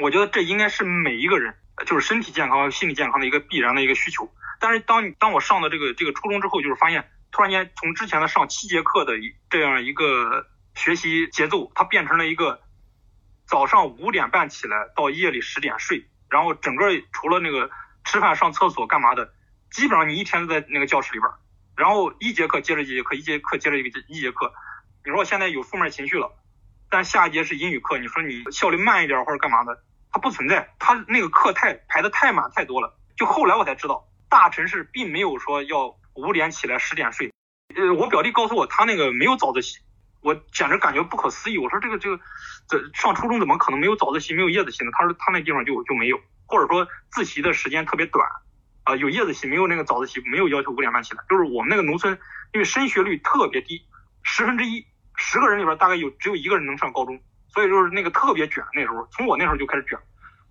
[0.00, 1.54] 我觉得这应该是每一个人
[1.86, 4.32] 就是身体健康和、心理健康的一个必然的一个需求。
[4.60, 9.12] 但是当你当我上的这个这个初中之后，就是发现突然间从之前的上七节课的
[9.50, 12.60] 这样一个学习节奏，它变成了一个
[13.46, 17.70] 早上五点半起来到夜里十点睡，然后整个除了那个
[18.04, 19.32] 吃饭上厕所干嘛的，
[19.70, 21.30] 基本上你一天都在那个教室里边，
[21.76, 24.52] 然后一节课接着一节课，一节课接着一个一节课。
[25.04, 26.34] 你说现在有负面情绪了，
[26.90, 32.98] 但下一节是英语课，你说你效率慢一点或者干嘛的，它不存在，它那个课太排的太满太多了。
[33.16, 34.04] 就后来我才知道。
[34.30, 37.32] 大城市并没有说要五点起来十点睡，
[37.76, 39.78] 呃，我表弟告诉我他那个没有早自习，
[40.20, 41.58] 我简直感觉不可思议。
[41.58, 42.20] 我说这个这个，
[42.68, 44.90] 这上初中怎么可能没有早自习没有夜自习呢？
[44.92, 48.26] 他说他那地方就就没有，或者说自习的时间特别短，
[48.82, 51.22] 啊，有夜自习没有那个早自习，没有要求五点半起来。
[51.28, 52.18] 就是我们那个农村，
[52.52, 53.86] 因为升学率特别低，
[54.24, 57.20] 十分之一，十个人里边大概有只有一个人能上高中，
[57.54, 58.64] 所以就是那个特别卷。
[58.74, 59.96] 那时候从我那时候就开始卷，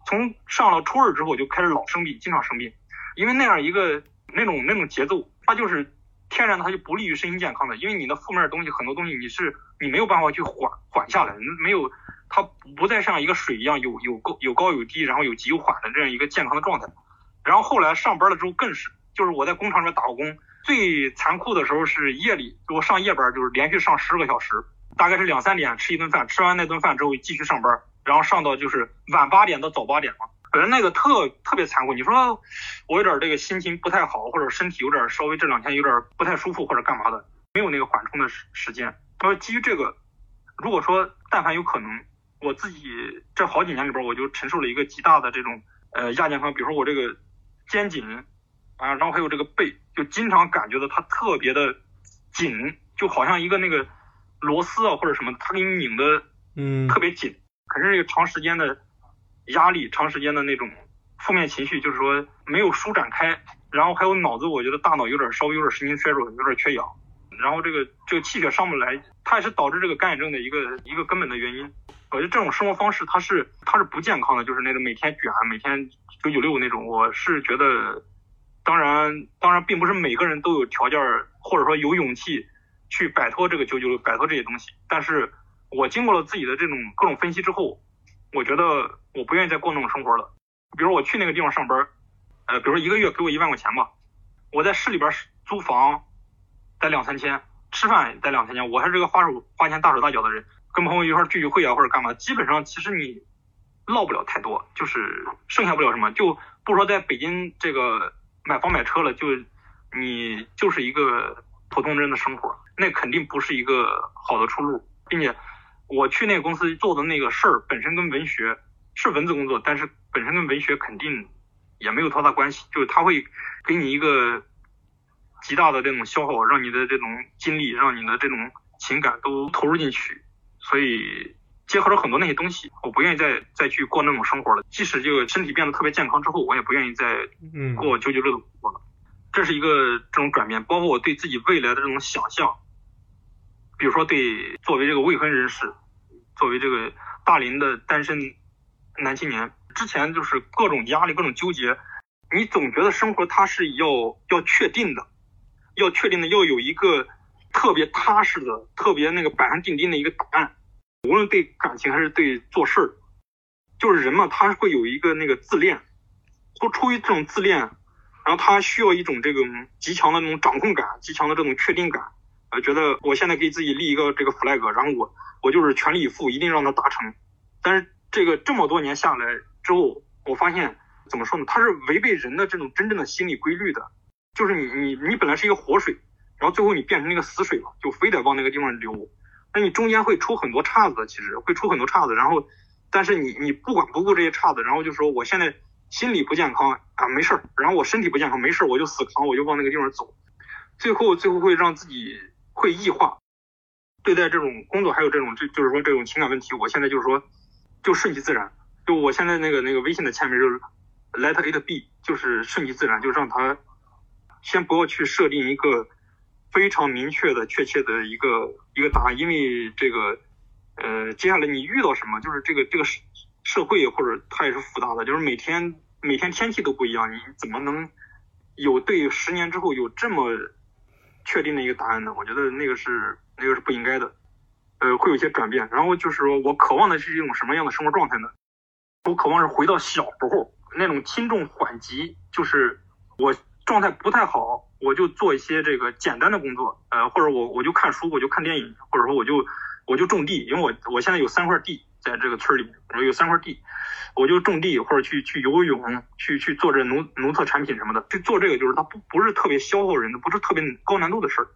[0.06, 2.72] 从上了初二之后就开始老生病，经常生病。
[3.18, 4.02] 因为那样一个
[4.32, 5.92] 那种那种节奏，它就是
[6.30, 7.76] 天然的，它就不利于身心健康的。
[7.78, 11.34] 因为你的负面东西，很多东西你是你没有办法去缓缓下来，
[11.64, 11.90] 没有
[12.30, 12.44] 它
[12.76, 16.86] 不再像一个水一样有有高有高有低，然后有急有缓的这样一个健康的状态。
[17.46, 24.54] 然后后来上班了之后更是，就是我在工厂里面打过工，最残酷的时候是夜里，我上夜班就是连续上十个小时，
[24.98, 30.26] 大概是两三点吃一顿饭，吃完那顿饭之后继续上班，然后上到就是晚八点到早八点嘛。
[30.52, 32.42] 本来那个特特别残酷，你说
[32.88, 38.96] 我有点这个心情不太好，或者身体有点稍微这两天有点不太舒服或者干嘛的，没有那个缓冲的时时间。
[39.20, 39.96] 他说基于这个，
[40.58, 41.90] 如果说但凡有可能，
[42.42, 42.90] 我自己
[43.36, 45.62] 这好几年里边我就承受了一个极大的这种
[45.94, 47.16] 呃亚健康，比如说我这个。
[47.70, 48.24] 肩颈
[48.78, 51.76] 啊，然后还有这个背，就经常感觉到它特别的
[52.32, 53.86] 紧，就好像一个那个
[54.40, 56.24] 螺丝啊或者什么，它给你拧的，
[56.56, 57.36] 嗯，特别紧。
[57.66, 58.80] 可是这个长时间的
[59.48, 60.70] 压力，长时间的那种
[61.20, 63.38] 负面情绪，就是说没有舒展开。
[63.70, 66.86] 然后还有脑子，我觉得大脑有点稍微有点神经衰弱，有点缺氧。
[67.40, 71.70] 然后这个这个气血上不来，它也是导致这个干眼症的一个一个根本的原因。
[72.10, 75.90] 我觉得这种生活方式它是它是不健康的，就是那种每天卷，每天
[76.24, 76.88] 九九六那种。
[76.88, 78.02] 我是觉得，
[78.64, 81.00] 当然当然并不是每个人都有条件
[81.40, 82.44] 或者说有勇气
[82.90, 84.70] 去摆脱这个九九六，摆脱这些东西。
[84.88, 85.32] 但是
[85.70, 87.78] 我经过了自己的这种各种分析之后，
[88.34, 88.64] 我觉得
[89.14, 90.34] 我不愿意再过那种生活了。
[90.78, 91.88] 比如我去那个地方上班，
[92.48, 93.90] 呃，比如说一个月给我一万块钱吧，
[94.52, 95.10] 我在市里边
[95.46, 96.04] 租房
[96.80, 100.46] 得两三千，吃饭得两三千，我还是个花手花钱大手大脚的人。
[100.74, 103.24] 跟朋友一块聚聚会啊，或者干嘛，基本上其实你
[103.86, 108.14] 落不了太多，就是剩下不了什么，就不说在北京这个
[108.44, 109.28] 买房买车了，就
[109.98, 115.36] 你就是一个普通人的生活，那肯定不是一个好的出路，并且
[115.88, 118.58] 我去那个公司做的那个事儿本身跟文学
[118.96, 121.28] 是文字工作，但是本身跟文学肯定
[121.80, 123.26] 也没有多大关系，就是他会
[123.66, 124.44] 给你一个
[125.44, 128.38] 极大的这种消耗，让你的这种精力，让你的这种
[128.80, 130.22] 情感都投入进去。
[130.60, 131.36] 所以
[131.68, 134.66] 结合了很多那些东西，我不愿意再再去过那种生活了。
[134.70, 137.18] 即使这个身体变得特别健康之后，我也不愿意再
[137.76, 138.82] 过九九六的活了。
[139.32, 142.54] 这是一个这种转变，包括我对自己未来的这种想象。
[143.78, 145.72] 比如说，对作为这个未婚人士，
[146.36, 146.92] 作为这个
[147.24, 148.18] 大龄的单身
[149.02, 151.78] 男青年，之前就是各种压力、各种纠结。
[152.36, 153.88] 你总觉得生活它是要
[154.30, 155.08] 要确定的，
[155.76, 157.08] 要确定的，要有一个
[157.54, 160.56] 特别踏实的、特别那个板上钉钉的一个答案。
[161.08, 162.90] 无论对感情还是对做事儿，
[163.80, 165.80] 就是人嘛，他会有一个那个自恋，
[166.60, 169.42] 都出于这种自恋，然后他需要一种这个
[169.80, 172.04] 极强的那种掌控感，极强的这种确定感，
[172.52, 177.14] 呃，觉得我现在给自己立一个这个 flag，然后我我就是全力以赴，一定让它达成。
[177.62, 179.26] 但是这个这么多年下来
[179.64, 180.78] 之后，我发现
[181.10, 181.46] 怎么说呢？
[181.48, 183.82] 它是违背人的这种真正的心理规律的，
[184.34, 185.98] 就是你你你本来是一个活水，
[186.40, 189.10] 然后最后你变成那个死水了，就非得往那个地方流。
[189.54, 192.48] 那你中间会出很多岔子，其实会出很多岔子，然后，
[192.92, 195.56] 但是你你不管不顾这些岔子，然后就说我现在
[195.90, 200.14] 心理不健康啊，没事儿，然后我身体不健康没事儿，我就死扛，我就往那个地方走，
[200.78, 202.20] 最后最后会让自己
[202.58, 203.20] 会异化，
[204.04, 207.24] 对待这种工作还有这种就就是说这种情感问题，我现在就是说
[207.84, 208.52] 就顺其自然，
[208.86, 210.60] 就我现在那个那个微信的签名就是
[211.14, 213.58] let it be，就是顺其自然，就让他
[214.42, 215.88] 先不要去设定一个。
[216.50, 220.18] 非常明确的、确切的一个一个答案，因为这个，
[220.76, 223.02] 呃，接下来你遇到什么，就是这个这个社
[223.44, 227.90] 社会或者它也是复杂的，就是每天每天天气都不一样，你怎么能
[228.56, 230.32] 有对十年之后有这么
[231.28, 232.14] 确定的一个答案呢？
[232.18, 234.10] 我觉得那个是那个是不应该的，
[234.80, 235.68] 呃，会有一些转变。
[235.70, 238.30] 然后就是说我渴望的是一种什么样的生活状态呢？
[239.04, 242.80] 我渴望是回到小时候那种轻重缓急，就是
[243.18, 243.36] 我
[243.66, 244.64] 状态不太好。
[244.80, 249.44] 我就做一些这个简单的工作，呃，或者我我就看书，我就看电影，或者说我就
[249.88, 253.60] 我就种地，因为我我现在有三块地在这个村里，我有三块地，
[254.16, 255.82] 我就种地或者去去游泳，
[256.18, 261.48] 去去做这农农特产品什么的，去做这个就是它不不是特别消耗人的，不是特别高难度的事儿。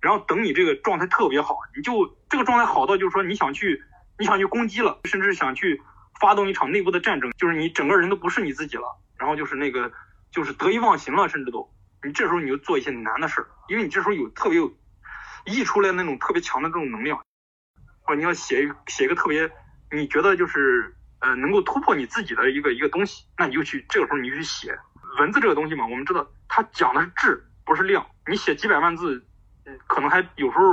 [0.00, 3.82] 然后等你这个状态特别好，你就这个状态好到就是说你想去
[4.18, 5.80] 你想去攻击了，甚至想去
[6.20, 9.92] 发动一场内部的战争，就是你整个人都不是你自己了，然后就是那个
[10.30, 11.70] 就是得意忘形了，甚至都。
[12.02, 14.72] 你这时候你就做一些难的事儿，因为你这时候有特别有
[15.44, 17.22] 溢出来那种特别强的这种能量，
[18.14, 19.50] 你要写一写一个特别
[19.90, 24.78] 你觉得就是呃能够突破你自己的一个一个东西，那你就去这个时候你就去写
[25.18, 25.84] 文字这个东西嘛。
[25.86, 29.24] 我们知道它讲的是质不是量，你写几百万字，
[29.86, 30.64] 可能还有时候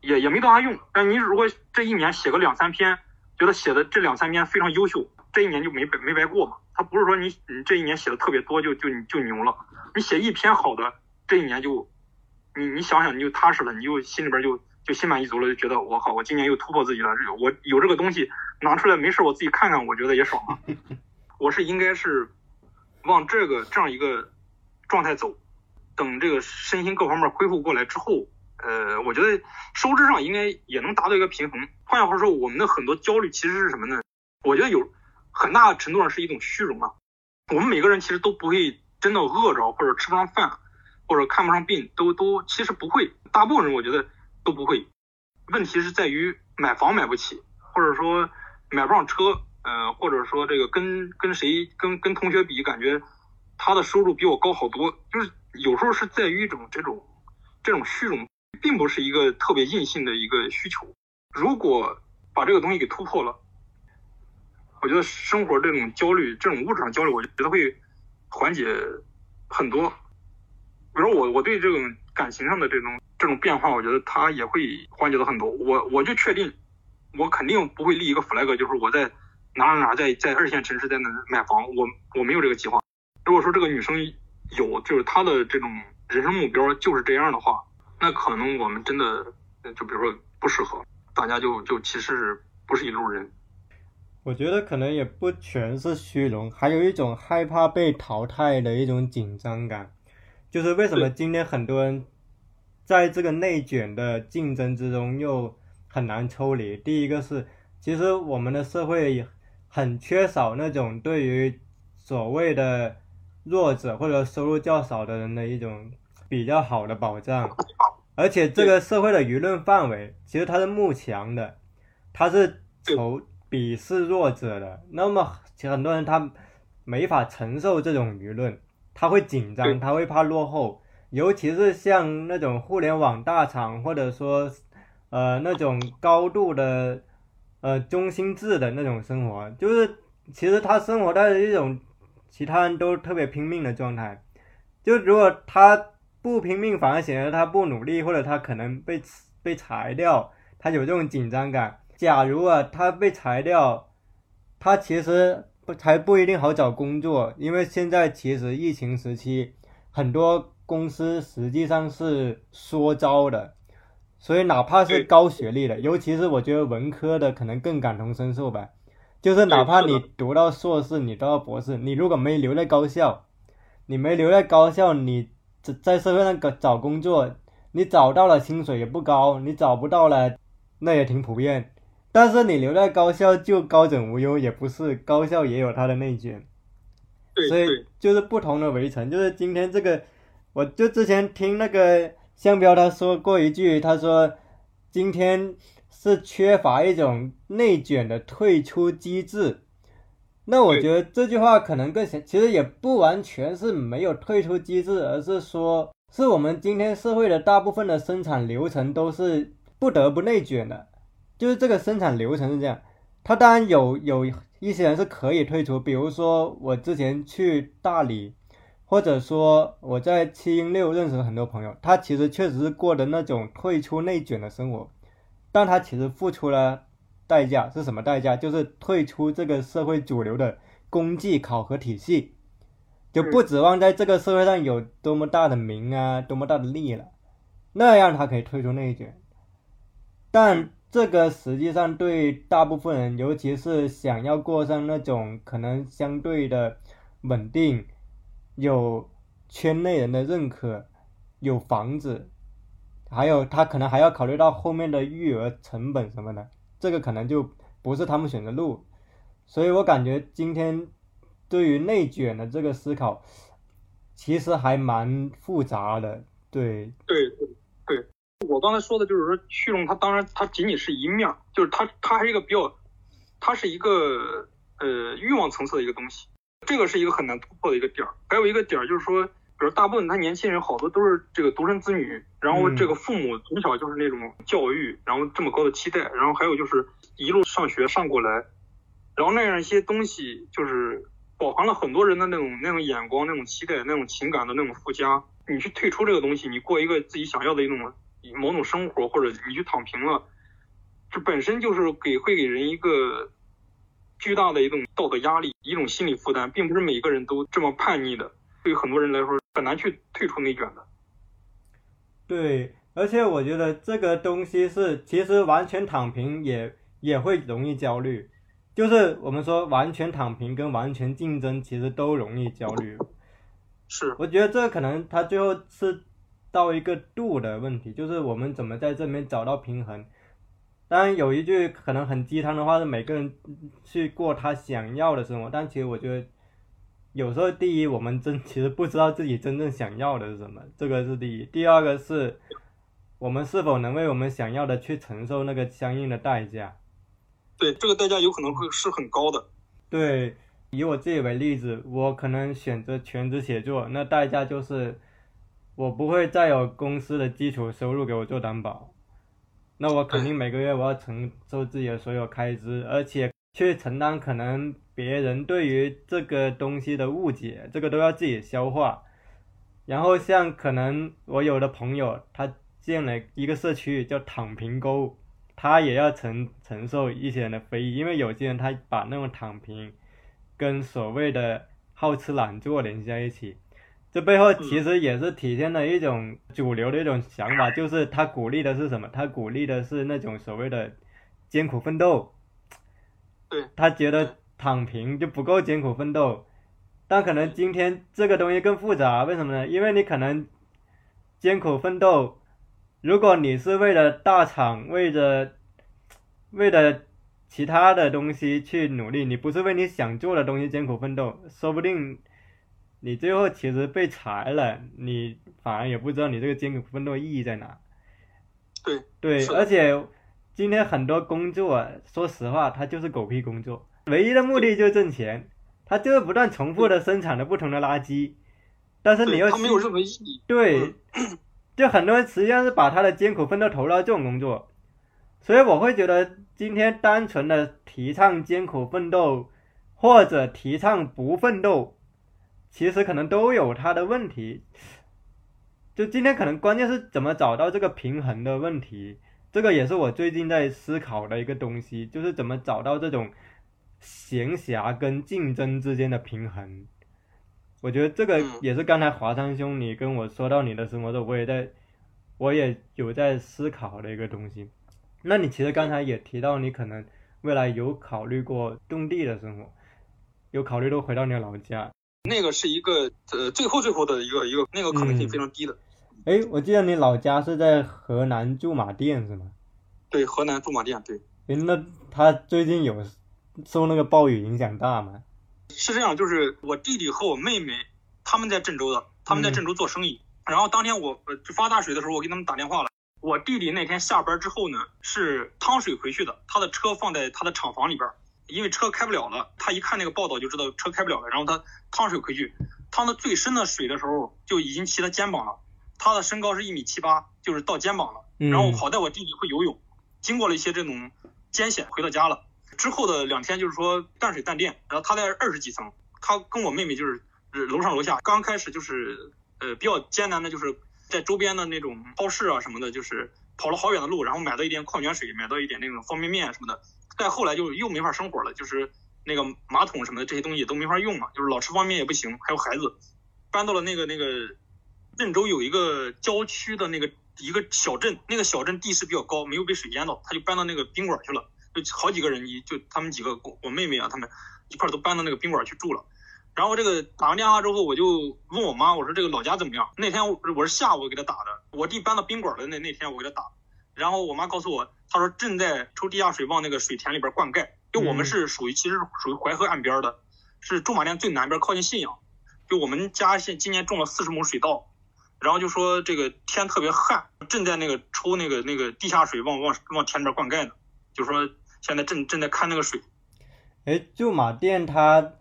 [0.00, 0.78] 也也没多大用。
[0.92, 2.98] 但你如果这一年写个两三篇，
[3.38, 6.56] 觉得写的这两三篇非常优秀，这一年就没白没白过嘛。
[6.74, 9.56] 他不是说你你这一年写的特别多就就就牛了。
[9.94, 10.92] 你写一篇好的，
[11.28, 11.88] 这一年就
[12.56, 18.28] 你你想想你就踏实了，你就心里边就就心满意足了，就觉得我靠，我今年又突破自己了，我有这个东西
[18.60, 20.58] 拿出来没事我自己看看，我觉得也爽啊。
[21.40, 22.28] 我是应该是
[23.04, 24.30] 往这个这样一个
[24.88, 25.36] 状态走，
[25.96, 28.26] 等这个身心各方面恢复过来之后，
[28.58, 29.42] 呃，我觉得
[29.74, 31.60] 收支上应该也能达到一个平衡。
[31.84, 34.00] 换句话说，我们的很多焦虑其实是什么呢？
[34.44, 34.92] 我觉得有
[35.30, 36.90] 很大程度上是一种虚荣啊。
[37.52, 40.50] 我们每个人其实都不会真的饿着，或者吃不上饭，
[41.06, 43.12] 或者看不上病，都都其实不会。
[43.32, 44.06] 大部分人我觉得
[44.44, 44.86] 都不会。
[45.48, 47.42] 问题是在于买房买不起，
[47.72, 48.28] 或者说
[48.70, 53.00] 买不上车，呃，或者说这个跟跟谁跟跟同学比，感觉
[53.58, 54.92] 他的收入比我高好多。
[55.12, 57.04] 就是有时候是在于一种这种
[57.62, 58.28] 这种虚荣，
[58.60, 60.86] 并不是一个特别硬性的一个需求。
[61.32, 62.00] 如果
[62.32, 63.40] 把这个东西给突破了。
[64.82, 67.74] 我觉得生活这种焦虑，这种物质上焦虑，我觉得会
[68.28, 68.66] 缓解
[69.48, 69.88] 很多。
[70.94, 74.60] 比如我，我对这种感情上的这种这种变化，我觉得他也会
[74.90, 75.50] 缓解的很多。
[75.50, 76.52] 我我就确定，
[77.18, 79.10] 我肯定不会立一个 flag，就是我在
[79.54, 82.80] 哪哪哪在在二线城市在哪买房，我我没有这个计划。
[83.24, 83.96] 如果说这个女生
[84.58, 85.70] 有，就是她的这种
[86.10, 87.64] 人生目标就是这样的话，
[87.98, 89.24] 那可能我们真的
[89.74, 93.32] 就比如说不适合，大家就就其实不是一路人。
[94.22, 99.92] 我觉得可能也不全是虚荣，还有一种害怕被淘汰的一种紧张感。
[100.50, 102.04] 就是为什么今天很多人
[102.84, 105.56] 在这个内卷的竞争之中又
[105.88, 106.76] 很难抽离？
[106.76, 107.46] 第一个是，
[107.80, 109.26] 其实我们的社会
[109.68, 111.60] 很缺少那种对于
[111.96, 112.96] 所谓的
[113.42, 115.90] 弱者或者收入较少的人的一种
[116.28, 117.50] 比较好的保障，
[118.14, 121.58] 而且这个社会的舆论范围其实它是慕强的，
[122.12, 123.20] 它是仇。
[123.50, 126.32] 鄙视弱者的，那么很多人他
[126.82, 128.58] 没法承受这种舆论，
[128.92, 130.82] 他会紧张，他会怕落后，
[131.14, 134.50] 尤其是像那种互联网大厂，或者说
[135.10, 137.00] 呃那种高度的
[137.60, 139.94] 呃中心制的那种生活，就是
[140.32, 141.78] 其实他生活在一种
[142.30, 144.24] 其他人都特别拼命的状态，
[144.82, 145.90] 就如果他
[146.20, 149.00] 不拼命，反而显得他不努力，或者他可能被
[149.40, 151.78] 被裁掉，他有这种紧张感。
[151.96, 153.90] 假如啊，他被裁掉，
[154.58, 159.54] 他其实不还不一定好找工作，因为现在其实疫情时期，
[159.92, 163.54] 很多公司实际上是缩招的，
[164.18, 168.70] 所以哪怕是高学历的，尤其是我觉得文科的可能更感同身受吧，
[169.20, 173.24] 就是哪怕你读到硕士，你读到博士，你如果没留在高校，
[173.86, 175.30] 你没留在高校，你
[175.62, 177.34] 在在社会上找找工作，
[177.72, 180.36] 你找到了薪水也不高，你找不到了，
[180.78, 181.70] 那也挺普遍。
[182.12, 186.46] 但是你留在高校就高枕无忧，也不是高校也有它的内卷，
[187.48, 187.66] 所以
[187.98, 189.10] 就是不同的围城。
[189.10, 190.00] 就是今天这个，
[190.54, 194.32] 我就之前听那个向彪他说过一句，他说
[194.90, 195.54] 今天
[195.90, 199.60] 是缺乏一种内卷的退出机制。
[200.46, 210.86] 那我觉得这句话可能更其实也不完全是没有退出机制，而是说是我们今天社会的大部分的生产流程都是不得不内卷的。
[211.36, 212.80] 就是这个生产流程是这样，
[213.24, 214.24] 他当然有有
[214.60, 218.34] 一些人是可以退出，比如说我之前去大理，
[218.94, 224.88] 或者说我在七零六认识了很多朋友，他其实确实是过的那种退出内卷的生活，
[225.50, 226.84] 但他其实付出了
[227.26, 228.36] 代价，是什么代价？
[228.36, 230.58] 就是退出这个社会主流的
[230.90, 232.36] 功绩考核体系，
[233.12, 237.06] 就不指望在这个社会上有多么大的名啊，多么大的利了，
[237.72, 239.20] 那样他可以退出内卷，
[240.30, 240.70] 但。
[240.92, 246.76] 这个实际上对大部分人，尤其是想要过上那种可能相对的
[247.22, 247.84] 稳定、
[248.56, 249.10] 有
[249.48, 250.86] 圈内人的认可、
[251.40, 252.30] 有房子，
[253.10, 257.50] 还有他可能还要考虑到后面的育儿成本什么的，这个可能就
[257.82, 258.86] 不是他们选的路。
[259.46, 260.88] 所以我感觉今天
[261.48, 263.22] 对于内卷的这个思考，
[264.14, 266.24] 其实还蛮复杂的。
[266.50, 267.48] 对对对
[267.86, 268.06] 对。
[268.48, 272.74] 我刚才说的就是说虚荣，它当然它仅仅是一面，就是它它还是一个比较，
[273.40, 274.48] 它是一个
[274.78, 276.26] 呃欲望层次的一个东西，
[276.66, 278.12] 这个是一个很难突破的一个点儿。
[278.28, 286.86] 还有一个点儿就是说，比如大部分他年轻人好多都是这个独生子女，然后这个父母从小就是那种教育，然后这么高的期待，然后还有就是
[287.16, 288.30] 一路上学上过来，
[289.16, 291.02] 然后那样一些东西就是
[291.38, 295.22] 饱含了很多人的那种那种眼光、那种期待、那种情感的那种附加。
[295.48, 297.92] 你去退出这个东西，你过一个自己想要的一种。
[298.38, 300.26] 某种生活，或者你去躺平了，
[301.10, 303.30] 这本身就是给会给人一个
[304.24, 308.32] 巨大的一种道德压力，一种心理负担，并不是每个人都这么叛逆的。
[308.62, 310.82] 对于很多人来说，很难去退出内卷的。
[312.26, 318.30] 对，而且我觉得这个东西是，其实完全躺平也也会容易焦虑，
[318.74, 322.96] 就是我们说完全躺平跟完全竞争，其实都容易焦虑。
[323.88, 326.02] 是，我觉得这可能他最后是
[326.50, 330.06] 到一个度的问题，就是我们怎么在这边找到平衡。
[330.94, 333.34] 当然有一句可能很鸡汤的话是每个人
[333.82, 336.24] 去过他想要的生活，但其实我觉得
[337.12, 341.44] 有时候第一我们真其实不知道自己真正想要的是什么， 这个是第一。
[341.46, 342.38] 第二个是
[343.18, 346.76] 我们是否能为我们想要的去承受那个相应的代价。
[347.58, 349.48] 对，这个代价有可能会是很高的。
[349.90, 350.36] 对，
[350.70, 355.00] 以我自己为例子，我可能选择全职写作，那代价就是
[355.74, 358.93] 我不会再有公司的基础收入给我做担保。
[359.76, 369.02] 那我肯定每个月我要承受自己的所有开支，而且去承担可能别人对于这个东西的误解，这个都要自己消化。
[369.84, 375.18] 然后像可能我有的朋友，他建了一个社区叫躺平沟，
[375.56, 379.92] 他也要承承受一些人的非议，因为有些人他把那种躺平
[380.56, 383.56] 跟所谓的好吃懒做联系在一起。
[384.14, 389.08] 这背后其实也是体现了一种主流的一种想法，就是他鼓励的是什么？
[389.08, 390.92] 他鼓励的是那种所谓的
[391.48, 392.32] 艰苦奋斗。
[393.48, 393.64] 对。
[393.74, 396.46] 他觉得躺平就不够艰苦奋斗，
[397.08, 399.66] 但可能今天这个东西更复杂，为什么呢？
[399.66, 400.46] 因为你可能
[401.40, 402.38] 艰苦奋斗，
[403.00, 405.54] 如果你是为了大厂，为了
[406.52, 407.00] 为了
[407.48, 412.20] 其他的东西去努力，你不是为你想做的东西艰苦奋斗，说不定。
[413.04, 417.76] 你最后其实被裁了，你反而也不知道你这个艰苦奋斗意义在哪。
[418.82, 420.02] 对对，而且
[420.54, 425.50] 今天很多工作，说实话，它就是狗屁工作，唯一的目的就是挣钱，
[425.84, 428.32] 它就是不断重复的生产的不同的垃圾。
[429.02, 430.42] 但是你又没有任何意义。
[430.46, 430.94] 对，
[431.76, 434.72] 就很多人实际上是把他的艰苦奋斗投到这种工作，
[435.42, 439.50] 所以我会觉得今天单纯的提倡艰苦奋斗，
[439.92, 441.98] 或者提倡不奋斗。
[442.74, 444.64] 其实可能都有它的问题，
[445.94, 449.20] 就今天可能关键是怎么找到这个平衡的问题，
[449.52, 453.30] 这个也是我最近在思考的一个东西，就是怎么找到这种
[454.00, 456.88] 闲暇跟竞争之间的平衡。
[457.80, 461.68] 我觉得这个也是刚才华山兄你跟我说到你的生活的时候，我也在，
[462.38, 464.68] 我也有在思考的一个东西。
[465.22, 467.04] 那你其实刚才也提到你可能
[467.42, 469.72] 未来有考虑过种地的生活，
[470.50, 471.92] 有考虑过回到你的老家。
[472.26, 475.76] 那个是一个呃最后最后的一个一个那个可能性非常低的。
[476.24, 479.50] 哎，我记得你老家是在河南驻马店是吗？
[480.08, 481.20] 对，河南驻马店对。
[481.48, 483.04] 哎，那他最近有
[483.66, 485.22] 受那个暴雨影响大吗？
[485.68, 487.74] 是这样，就是我弟弟和我妹妹
[488.24, 490.22] 他们在郑州的，他们在郑州做生意。
[490.46, 491.20] 然后当天我
[491.54, 492.88] 发大水的时候，我给他们打电话了。
[493.20, 498.08] 我弟弟那天下班之后呢，是趟水回去的，他的车放在他的厂房里边。
[498.46, 502.54] 因为车开不了了，他一看那个报道就知道车开不了了，然后他趟水回去，
[502.90, 505.60] 趟到最深的水的时候就已经骑他肩膀了，
[505.98, 508.20] 他的身高是一米七八，就是到肩膀了。
[508.36, 509.80] 然后好在我弟弟会游泳，
[510.20, 511.10] 经过了一些这种
[511.52, 512.44] 艰险回到家了。
[512.76, 517.22] 之后的两天就是说断水断电，然后他在二十几层，他跟我妹妹就是
[517.52, 520.76] 楼上楼下，刚开始就是呃比较艰难的，就是
[521.08, 526.82] 在周边的那种超市啊什么的，就是跑了好远的路，然后买到一点矿泉水，买到一点那种方便面什么的。
[527.16, 528.90] 再后来就又没法生活了，就是
[529.24, 532.98] 那个马桶什么的这些东西都没法用嘛，就是老吃方便面也不行，还有孩子，
[533.50, 534.26] 搬到了那个那个
[535.16, 544.28] 郑州有一个郊区的那个一个小镇，那个小镇地势比较高，没有被水淹到，他就搬到那个宾馆去了，就好几个人，就他们几个我妹妹啊，他们
[544.68, 546.04] 一块都搬到那个宾馆去住了。
[546.54, 549.90] 然后这个打完电话之后，我就问我妈，我说这个老家怎么样？
[549.96, 553.42] 那天我是下午给他打的，我弟搬到宾馆的那那天我给他打。
[553.94, 557.68] 然后我妈告诉我，她说正在抽地下水往那个水田里边灌溉。
[557.92, 560.18] 就我们是属于其实属于淮河岸边的，
[560.60, 562.18] 是驻马店最南边靠近信阳。
[562.68, 564.86] 就我们家现今年种了四十亩水稻，
[565.40, 570.72] 然后就说这个天特别旱，正在那个抽那个那个地下水往往往田里边灌溉呢。
[571.12, 571.48] 就说
[571.82, 573.00] 现在正正在看那个水。
[573.84, 575.34] 哎，驻马店它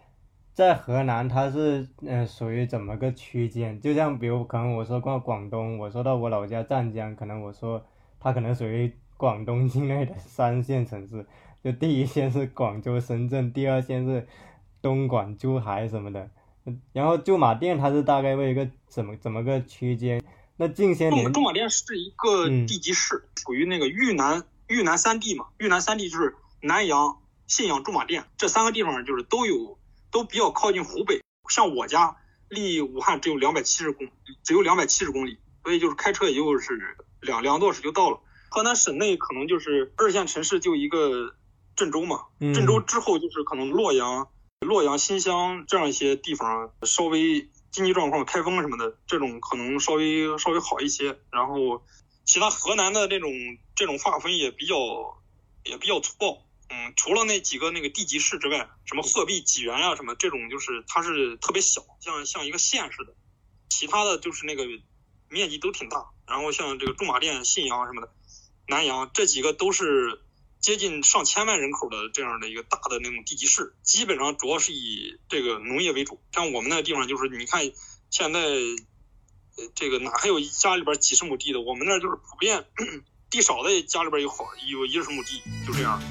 [0.53, 3.79] 在河南，它是呃属于怎么个区间？
[3.81, 7.85] 就像比如可能我说过广东，我说到我老家湛江，可能我说。
[8.25, 11.25] 它可能属于广东境内的三线城市，
[11.61, 14.25] 就第一线是广州、深圳，第二线是
[14.81, 16.29] 东莞、珠海什么的。
[16.93, 20.23] 然后驻马店它是大概为一个怎么怎么个区间？
[20.55, 25.47] 那近些年驻马店是一个地级市，属于那个豫南豫南三地嘛。
[25.57, 29.77] 豫南三地就是南阳、信阳、驻马店这三个地方，就是都有
[30.13, 31.19] 都比较靠近湖北。
[31.49, 32.15] 像我家
[32.47, 34.07] 离武汉只有两百七十公，
[34.43, 35.39] 只有两百七十公里。
[35.63, 38.19] 所以就是开车也就是两两个多小时就到了。
[38.49, 41.35] 河南省内可能就是二线城市就一个
[41.73, 44.27] 郑州嘛，郑州之后就是可能洛阳、
[44.59, 51.17] 洛阳、新乡这样一些地方稍微经济状况、开封什么的这种可能稍微稍微好一些。
[51.31, 51.81] 然后
[52.25, 53.31] 其他河南的这种
[53.73, 54.75] 这种划分也比较
[55.63, 56.45] 也比较粗暴。
[56.73, 63.13] 嗯，除了那几个那个地级市之外，什么鹤壁、济源呀什么这种就是它是特别小，像像一个县似的。
[63.69, 64.65] 其他的就是那个
[65.29, 66.07] 面积都挺大。
[66.25, 68.11] 然后像这个驻马店、信阳什么的。
[68.65, 70.21] 南阳这几个都是
[70.61, 76.21] 接近上千万人口的这样的一个大的那种地级市，基本上主要是以这个农业为主。
[76.31, 77.69] 像我们那地方就是，你看
[78.09, 78.39] 现在
[79.75, 81.59] 这个哪还有家里边几十亩地的？
[81.59, 82.65] 我们那就是普遍
[83.29, 86.01] 地少的家里边有好有一二十亩地，就这样。